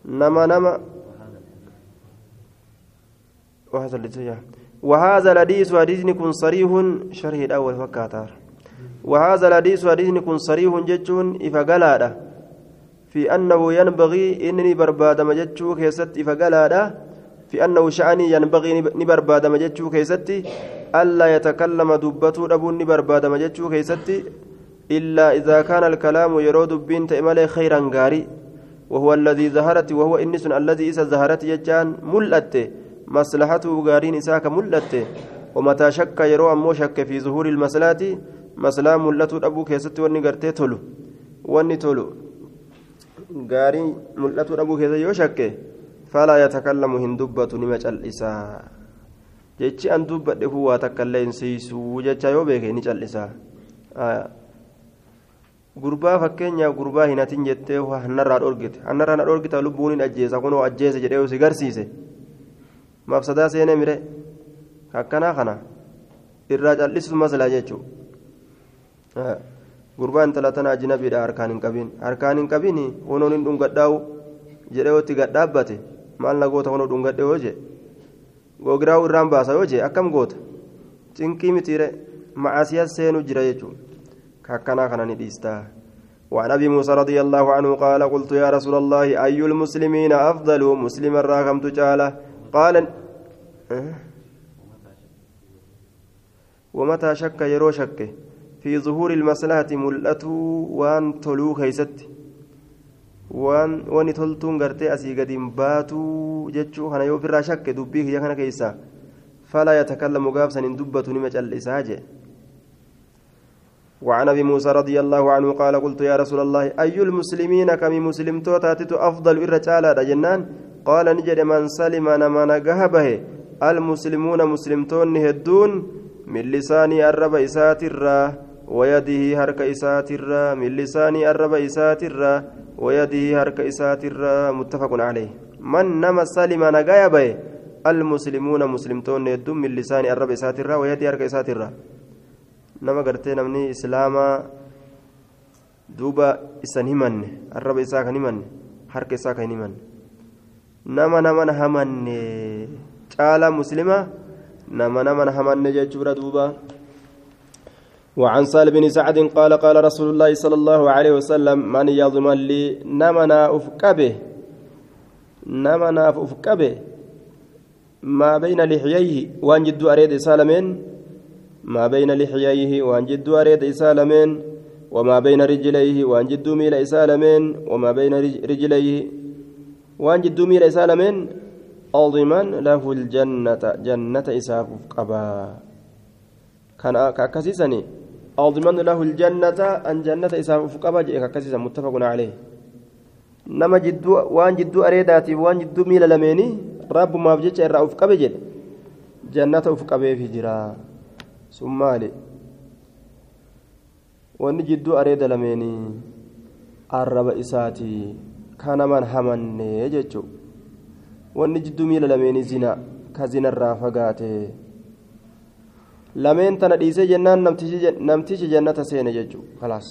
نما 0.04 0.46
نما 0.46 0.80
وهذا 3.72 3.96
الذي 3.96 4.34
وهذا 4.82 5.32
الحديث 5.32 5.74
حديث 5.74 6.00
كن 6.06 6.32
صريح 6.32 6.70
شرح 7.10 7.38
الأول 7.48 7.74
فكاتار 7.76 8.45
وهذا 9.06 9.48
الحديث 9.48 9.86
حديث 9.86 10.08
كن 10.26 10.38
صريح 10.38 10.72
جتون 10.90 11.26
إفقلاده 11.46 12.08
في 13.12 13.34
أنه 13.34 13.72
ينبغي 13.72 14.50
إنني 14.50 14.74
برباد 14.74 15.20
مجتشو 15.20 15.74
كيست 15.74 16.18
إفقلاده 16.18 16.94
في 17.48 17.64
أنه 17.64 17.90
شأني 17.90 18.32
ينبغي 18.34 18.70
نبرباد 19.00 19.46
مجتشو 19.46 19.90
كيستي 19.90 20.38
ألا 21.00 21.26
يتكلم 21.36 21.94
دبته 21.94 22.54
أبو 22.54 22.70
نبرباد 22.70 23.26
مجتشو 23.26 23.70
كيستي 23.70 24.24
إلا 24.90 25.26
إذا 25.38 25.62
كان 25.62 25.84
الكلام 25.84 26.32
يرود 26.46 26.72
بنت 26.86 27.12
إمالي 27.12 27.46
خيرا 27.46 27.90
غاري. 27.94 28.22
وهو 28.90 29.14
الذي 29.14 29.50
ظهرت 29.50 29.92
وهو 29.92 30.16
إنس 30.16 30.46
الذي 30.46 30.88
إذا 30.88 31.04
ظهرت 31.04 31.44
يجان 31.44 31.86
ملأت. 32.02 32.54
مصلحته 33.08 33.74
غارين 33.86 34.14
إساك 34.14 34.46
ملأت. 34.46 34.92
ومتى 35.54 35.90
شك 35.90 36.20
يرو 36.20 36.52
أمو 36.52 36.72
شك 36.72 37.02
في 37.08 37.20
ظهور 37.20 37.46
المسلات 37.48 38.02
maslaa 38.56 38.98
mul'atuu 38.98 39.40
dhabuu 39.44 39.64
keessatti 39.64 40.00
wanni 40.04 40.20
gartee 40.26 40.52
tolu 40.52 40.78
wanni 41.54 41.76
tolu 41.78 42.04
gaarii 43.52 43.84
mul'atuu 44.16 44.56
dhabuu 44.56 44.78
keessa 44.80 45.02
yoo 45.04 45.12
shakke 45.20 45.48
falaa 46.12 46.38
yatakallamu 46.44 46.98
hin 47.04 47.16
dubbatu 47.20 47.58
nima 47.58 47.78
cal'isaa 47.84 48.64
jechi 49.60 49.90
an 49.90 50.06
dubbadhe 50.08 50.48
kun 50.48 50.64
waa 50.68 50.78
takka 50.78 51.04
illee 51.04 51.26
jecha 52.08 52.30
yoo 52.30 52.44
beeke 52.44 52.72
ni 52.72 52.82
cal'isaa 52.88 53.30
gurbaa 55.76 56.18
fakkeenyaaf 56.18 56.76
gurbaa 56.76 57.06
hin 57.06 57.18
hatin 57.18 57.44
jettee 57.44 57.78
hannarraa 57.78 58.38
dhoorgite. 58.40 58.80
Hannarraa 58.84 59.16
na 59.16 59.24
dhoorgita 59.28 59.62
lubbuun 59.62 59.92
hin 59.92 60.00
ajjeesa 60.00 60.40
kunoo 60.40 60.62
ajjeese 60.62 61.00
jedhee 61.00 61.26
si 61.28 61.38
garsiise 61.38 61.88
mafsadaa 63.06 63.48
seenee 63.48 63.76
mire. 63.76 64.00
Akkanaa 64.92 65.34
kana 65.34 65.58
irraa 66.48 66.76
cal'isuus 66.76 67.20
maslaa 67.24 67.48
jechuudha. 67.52 67.95
gurbaa 69.99 70.25
intala 70.29 70.51
tana 70.51 70.73
ajinabiidha 70.77 71.21
harkaan 71.25 71.51
hin 71.55 71.61
qabin 71.65 71.91
harkaan 72.05 72.37
hin 72.43 72.47
qabin 72.53 72.79
kunuun 73.09 73.37
hin 73.37 73.45
dhungadhaa'u 73.49 73.99
jedhee 74.77 74.97
itti 75.03 75.19
gadhaabbate 75.21 75.75
maal 76.17 76.37
na 76.43 76.49
goota 76.55 76.73
kunoo 76.75 76.89
dhungadhe 76.95 77.29
yoo 77.29 77.37
jee 77.45 77.55
googiraa'u 78.65 79.05
irraan 79.11 79.29
baasa 79.35 79.59
yoo 79.59 79.69
jee 79.75 79.85
akkam 79.89 80.11
goota 80.17 80.35
cinqii 81.19 81.55
mitiire 81.59 81.93
macaasiyaa 82.35 82.91
seenuu 82.97 83.23
jira 83.31 83.47
jechuudha 83.51 83.91
ككنا 84.51 84.87
كان 84.87 85.01
نديستا 85.07 85.55
وعن 86.31 86.51
ابي 86.51 86.67
موسى 86.67 86.93
رضي 86.93 87.21
الله 87.21 87.53
عنه 87.53 87.75
قال 87.75 88.01
قلت 88.03 88.31
يا 88.31 88.49
رسول 88.49 88.75
الله 88.75 89.23
اي 89.25 89.39
المسلمين 89.51 90.11
افضل 90.13 90.61
مسلم 90.85 91.15
راكم 91.15 91.57
تجاله 91.65 92.07
قال 92.55 92.75
ومتى 96.77 97.15
شك 97.21 97.41
يرو 97.53 97.71
شك 97.79 97.99
في 98.66 98.78
ظهور 98.78 99.10
المصلحة 99.12 99.70
ملأته 99.70 100.34
وان 100.80 101.20
تلو 101.20 101.54
كيست 101.54 101.96
وان 103.30 103.70
وان 103.94 104.08
تلتون 104.18 104.62
غرتي 104.62 104.94
أسي 104.94 105.14
قديم 105.20 105.50
باتو 105.50 106.50
جتشو 106.54 106.90
كان 106.90 107.00
يو 107.00 107.18
فرا 107.22 107.40
شك 107.40 107.66
دبيه 107.70 108.06
يا 108.14 108.34
كيسا. 108.34 108.68
فلا 109.50 109.80
يتكلم 109.80 110.28
غافسا 110.28 110.60
ان 110.60 110.76
دبته 110.76 111.12
نمج 111.12 111.36
الإساجة. 111.36 111.98
وعن 114.02 114.28
أبي 114.28 114.42
موسى 114.42 114.70
رضي 114.80 115.00
الله 115.00 115.24
عنه 115.34 115.48
قال 115.52 115.74
قلت 115.84 116.00
يا 116.00 116.16
رسول 116.16 116.40
الله 116.40 116.64
أي 116.84 117.02
المسلمين 117.02 117.74
كم 117.74 118.06
مسلم 118.06 118.40
توتاتت 118.40 118.92
أفضل 118.92 119.36
الرجال 119.42 119.84
جنان؟ 120.08 120.40
قال 120.84 121.06
نجد 121.16 121.40
من 121.40 121.68
سلم 121.68 122.06
من 122.36 122.50
جهبه 122.66 123.20
المسلمون 123.62 124.40
مسلمتون 124.54 125.16
هدون 125.16 125.70
من 126.26 126.44
لساني 126.54 127.08
الرب 127.08 127.34
إسات 127.34 127.82
الرا. 127.84 128.45
ويده 128.68 129.22
هرك 129.42 129.60
اسات 129.62 130.10
الرا 130.18 130.54
من 130.54 130.70
لساني 130.76 131.30
الرب 131.30 131.54
اسات 131.54 132.02
الرا 132.02 132.34
ويده 132.78 133.24
هرك 133.42 133.58
اسات 133.60 134.04
الرا 134.04 134.50
متفق 134.58 134.92
عليه 135.08 135.30
من 135.60 135.86
نم 136.02 136.24
سلم 136.24 136.62
نجايبه 136.76 137.26
المسلمون 137.86 138.62
مسلمتون 138.74 139.28
هدون 139.28 139.56
من 139.62 139.70
لساني 139.78 140.12
الرب 140.12 140.30
اسات 140.30 140.56
الرا 140.60 140.74
ويده 140.76 141.04
هرك 141.10 141.22
nama 142.82 143.02
gartee 143.02 143.34
namni 143.34 143.72
islaamaa 143.72 144.44
duuba 145.88 146.38
isan 146.62 146.88
himanne 146.92 147.28
arraba 147.56 147.80
isaa 147.80 148.04
kan 148.04 148.14
himanne 148.14 148.44
harka 148.92 149.16
isaa 149.16 149.34
kan 149.34 149.48
himanne 149.48 149.80
nama 150.84 151.22
naman 151.24 151.50
hamanne 151.56 152.18
caalaa 153.16 153.50
muslima 153.50 154.08
nama 154.68 155.04
naman 155.08 155.32
hamanne 155.32 155.72
jechuudha 155.72 156.14
duuba 156.20 156.44
وعن 158.16 158.44
سال 158.44 158.70
بن 158.70 158.88
سعد 158.88 159.18
قال 159.18 159.52
قال 159.52 159.84
رسول 159.84 160.10
الله 160.10 160.34
صلى 160.34 160.54
الله 160.54 160.90
عليه 160.90 161.12
وسلم 161.12 161.58
من 161.72 161.88
يضمن 161.88 162.38
لي 162.50 162.78
نمنا 162.84 163.56
أفكبه 163.56 164.12
نمنا 165.46 166.08
أفكبه 166.08 166.74
ما 168.02 168.38
بين 168.38 168.60
لحييه 168.60 169.28
وأن 169.42 169.62
جد 169.62 169.82
أريد 169.82 170.16
سالمين؟ 170.16 170.66
ما 171.64 171.86
بين 171.86 172.10
لحييه 172.20 172.82
وأن 172.82 173.04
جد 173.06 173.28
أريد 173.28 173.64
إسالمين 173.64 174.30
وما 174.90 175.18
بين 175.18 175.40
رجليه 175.42 176.04
وأن 176.04 176.26
جد 176.26 176.48
ميل 176.48 176.74
إسالمين 176.74 177.42
وما 177.66 177.90
بين 177.92 178.14
رجليه 178.50 179.06
وأن 179.98 180.20
جد 180.20 180.40
ميل 180.40 180.62
إسالمين 180.62 181.16
أضمن 181.94 182.46
له 182.68 182.82
الجنة 182.92 183.62
جنة 183.86 184.26
إساف 184.28 184.66
قبا 184.90 185.26
كان 186.80 186.96
كاكسيسني 187.10 187.80
أضمن 188.38 188.76
له 188.88 188.98
الجنة 189.02 189.60
أن 189.90 190.02
جنة 190.02 190.32
إساف 190.42 190.76
قبا 190.84 191.02
كاكسيسا 191.02 191.56
متفق 191.56 191.94
عليه 192.02 192.32
jidduu 193.46 194.26
waan 194.36 194.56
jidduu 194.58 194.82
areedaatiif 194.82 195.38
waan 195.38 195.58
jidduu 195.62 195.84
miila 195.86 196.06
lameeni 196.10 196.46
rabbumaaf 196.90 197.40
jecha 197.40 197.64
irraa 197.64 197.84
uf 197.86 197.94
qabe 197.94 198.16
jedhe 198.18 198.38
jannata 199.30 199.72
uf 199.72 199.84
qabeefi 199.86 200.26
jira 200.34 200.74
sun 201.50 201.70
maali 201.70 202.10
wanni 204.38 204.62
jidduu 204.62 204.98
areeda 204.98 205.28
lameenii 205.28 205.94
arraba 206.88 207.34
isaati 207.42 208.16
kanaman 208.56 209.04
hamanne 209.04 209.90
jechuu 209.90 210.24
wanni 211.34 211.60
jidduu 211.60 211.86
miila 211.86 212.06
lameenii 212.06 212.42
zina 212.42 212.76
ka 213.12 213.26
zinarraa 213.26 213.74
fagaate 213.82 214.50
lameen 216.24 216.58
tana 216.58 216.76
dhiisee 216.80 217.06
jennaan 217.12 217.40
namtichi 218.08 218.48
jannata 218.54 218.84
seene 218.90 219.12
jechuudha 219.16 219.60
khalaas 219.60 219.88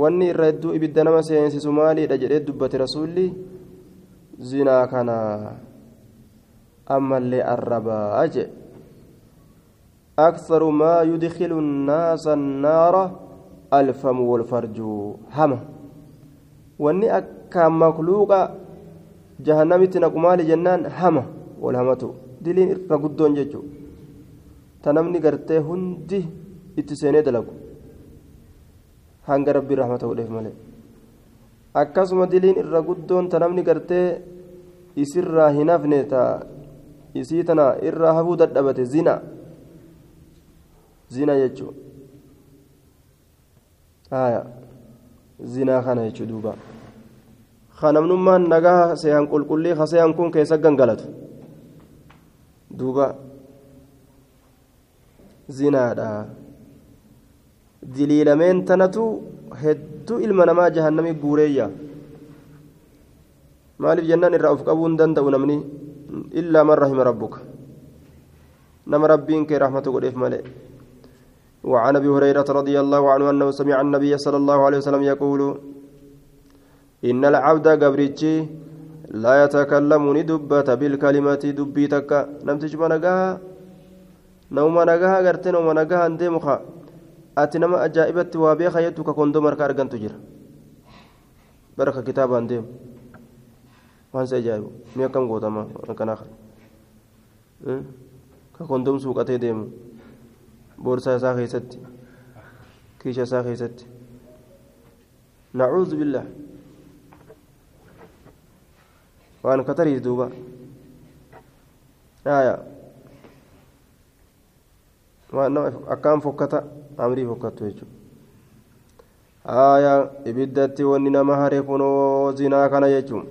wanni 0.00 0.30
irra 0.32 0.46
hedduu 0.50 0.76
ibidda 0.78 1.04
nama 1.04 1.22
seensisu 1.28 1.72
maaliidha 1.80 2.20
jedhee 2.22 2.44
dubbate 2.46 2.78
rasuulli 2.84 3.26
zinaa 4.50 4.84
kana 4.92 5.16
ammallee 6.96 7.44
arrabaa 7.54 8.26
jedhe 8.36 8.58
أكثر 10.18 10.62
ما 10.70 11.02
يدخل 11.02 11.52
الناس 11.62 12.24
النار 12.38 12.94
الفم 13.78 14.18
والفرج 14.30 14.78
هما 15.36 15.58
واني 16.78 17.06
أكا 17.18 17.68
مخلوقا 17.68 18.40
جهنمت 19.46 19.94
نقمال 20.04 20.38
جنان 20.48 20.80
هما 21.00 21.24
والهمتو 21.62 22.10
دلين 22.44 22.68
رقدون 22.90 23.34
ججو 23.38 23.62
تنمني 24.88 25.18
قرتي 25.24 25.58
هندي 25.68 26.20
اتسيني 26.78 27.22
دلقو 27.28 27.54
hanga 29.28 29.52
rabbii 29.52 29.76
rahmata 29.76 30.08
godheef 30.08 30.30
malee 30.36 30.56
akkasuma 31.80 32.26
diliin 32.32 32.60
irra 32.62 32.80
guddoon 32.88 33.28
ta 33.28 33.38
gartee 33.68 34.06
isirraa 35.02 35.50
hin 35.56 35.68
hafne 35.72 35.98
ta 36.12 36.22
isii 37.20 37.44
tana 37.48 37.66
irraa 37.88 38.14
hafuu 38.18 38.36
dadhabate 38.40 38.84
zina 38.94 39.14
zina 41.16 41.36
jechuu 41.40 41.72
haya 44.10 44.42
zinaa 45.54 45.82
kana 45.86 46.08
jechuu 46.08 46.26
duuba 46.32 46.52
kanamnummaan 47.80 48.48
nagaa 48.54 48.96
seehan 49.02 49.28
qulqullii 49.32 49.78
kaseehan 49.80 50.14
kun 50.16 50.32
keessa 50.34 50.62
gangalatu 50.64 51.06
duuba 52.78 53.06
zinaadha 55.56 56.08
diliilameen 57.96 58.64
tanatu 58.68 59.04
hedduu 59.62 60.20
ilma 60.26 60.46
namaa 60.50 60.70
jahannamii 60.76 61.14
guureeyya 61.24 61.66
maaliif 63.84 64.08
jennaan 64.10 64.36
irraa 64.38 64.54
of 64.56 64.62
qabuu 64.68 64.86
hin 64.88 64.96
danda'u 65.00 65.30
namni 65.34 65.56
illaa 66.40 66.64
man 66.70 66.78
rahima 66.84 67.08
rabbuka 67.10 67.40
nama 68.92 69.12
rabbiin 69.14 69.46
kee 69.50 69.60
rahmatu 69.66 69.94
godheef 69.98 70.16
malee 70.24 70.42
وعن 71.72 71.96
ابي 72.00 72.08
هريره 72.08 72.48
رضي 72.60 72.76
الله 72.80 73.02
عنه 73.12 73.26
انه 73.30 73.46
سمع 73.60 73.76
النبي 73.80 74.12
صلى 74.24 74.36
الله 74.40 74.58
عليه 74.66 74.78
وسلم 74.78 75.02
يقول 75.12 75.40
ان 77.10 77.22
العبد 77.32 77.66
قبرتي 77.82 78.34
لا 79.24 79.32
يتكلم 79.44 80.02
ندبت 80.16 80.68
بالكلمة 80.80 81.42
دبيتك 81.58 82.10
نمتج 82.46 82.72
منغا 82.82 83.16
نوم 84.50 84.76
نغا 84.90 85.20
غرتي 85.26 85.50
نوم 85.50 85.68
نغا 85.78 86.06
اندي 86.06 86.28
مخا 86.28 86.56
ati 87.38 87.58
nama 87.62 87.78
ajaa'ibatti 87.86 88.34
waa 88.38 88.56
beeka 88.58 88.82
jettu 88.82 89.04
ka 89.06 89.14
kondoo 89.14 89.38
marka 89.40 89.62
argantu 89.64 89.94
jira 90.02 90.18
baraka 91.78 92.02
kitaabaan 92.02 92.48
deemu 92.50 92.66
waan 94.12 94.26
si 94.26 94.34
ajaa'ibu 94.34 94.68
mi 94.96 95.04
akkam 95.06 95.28
gootama 95.30 95.62
kanaa 95.94 96.18
ka 98.58 98.62
kondoom 98.66 98.98
suuqatee 98.98 99.38
deemu 99.38 99.70
boorsaa 100.82 101.14
isaa 101.20 101.34
keessatti 101.38 101.78
kiisha 102.98 103.22
isaa 103.22 103.42
keessatti 103.46 103.86
nacuudhu 105.54 105.94
billah 106.00 106.26
waan 109.46 109.62
katariis 109.64 110.02
duuba 110.02 110.26
aya 115.32 115.72
akkaan 115.94 116.20
fokkata 116.20 116.64
amrii 116.98 117.26
fokkattu 117.26 117.64
jechuudha. 117.64 117.94
Aayaa 119.44 120.10
ibiddatti 120.24 120.84
wanni 120.84 121.10
nama 121.10 121.36
hare 121.36 121.62
kunoo 121.62 122.32
zinaa 122.32 122.68
kana 122.68 122.88
jechuun. 122.88 123.26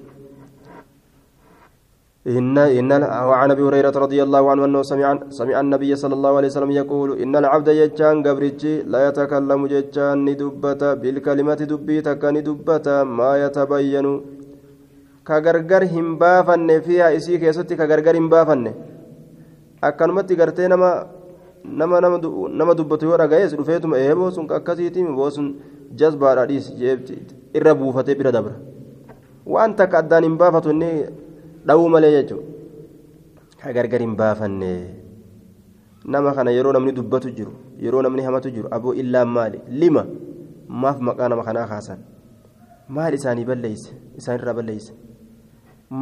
إن 2.28 2.58
إن 2.60 2.92
وعن 3.30 3.50
أبي 3.56 3.64
هريرة 3.68 3.96
رضي 4.06 4.20
الله 4.26 4.44
عنه 4.52 4.62
أنه 4.68 4.82
سمع 4.92 5.32
سمع 5.40 5.56
النبي 5.64 5.92
صلى 5.96 6.14
الله 6.18 6.34
عليه 6.38 6.50
وسلم 6.52 6.72
يقول 6.82 7.10
إن 7.24 7.34
العبد 7.42 7.68
يجان 7.82 8.16
قبرتي 8.28 8.84
لا 8.92 9.00
يتكلم 9.08 9.62
ججان 9.74 10.18
ندبة 10.28 10.82
بالكلمة 11.02 11.62
دبيتك 11.72 12.24
ندبة 12.36 12.88
ما 13.18 13.32
يتبين 13.44 14.08
كغرغر 15.28 15.84
هم 15.96 16.08
فيها 16.86 17.08
إسيك 17.16 17.42
يسوتي 17.48 17.74
كغرغر 17.80 18.16
هم 18.20 18.28
بافن 18.34 18.66
أكنمتي 19.88 20.34
غرتي 20.40 20.68
نما 20.68 20.92
nama 21.64 22.02
nama 22.02 22.74
dubbatu 22.76 23.06
yoo 23.06 23.18
dhagayees 23.18 23.56
dhufeetuma 23.56 23.98
ee 24.00 24.16
boosun 24.16 24.48
akkasiitiin 24.60 25.16
boosun 25.16 25.48
jazbaadhaadhiis 25.96 26.72
irra 27.54 27.76
buufatee 27.76 28.16
bira 28.16 28.32
dabra 28.32 28.56
waan 29.46 29.76
takka 29.76 29.98
addaan 30.00 30.24
hin 30.24 30.38
baafatu 30.38 30.70
inni 30.76 30.92
dha'uu 31.68 31.90
malee 31.90 32.12
jechuudha 32.18 33.74
gargar 33.74 34.02
hin 34.02 34.16
baafanne 34.22 34.72
nama 36.06 36.34
kana 36.36 36.52
yeroo 36.52 36.72
namni 36.76 36.92
dubbatu 37.00 37.32
jiru 37.38 37.54
yeroo 37.86 38.02
namni 38.02 38.22
hamatu 38.28 38.50
jiru 38.52 38.68
aboo 38.72 38.94
illaan 38.94 39.28
maali 39.38 39.60
lima 39.82 40.06
maaf 40.84 41.00
maqaa 41.10 41.30
nama 41.34 41.44
kanaa 41.48 41.68
kaasan 41.74 42.00
maal 42.98 43.14
isaanii 43.20 43.46
balleeyse 43.50 43.92
isaanirraa 44.22 44.54
balleeyse 44.60 44.94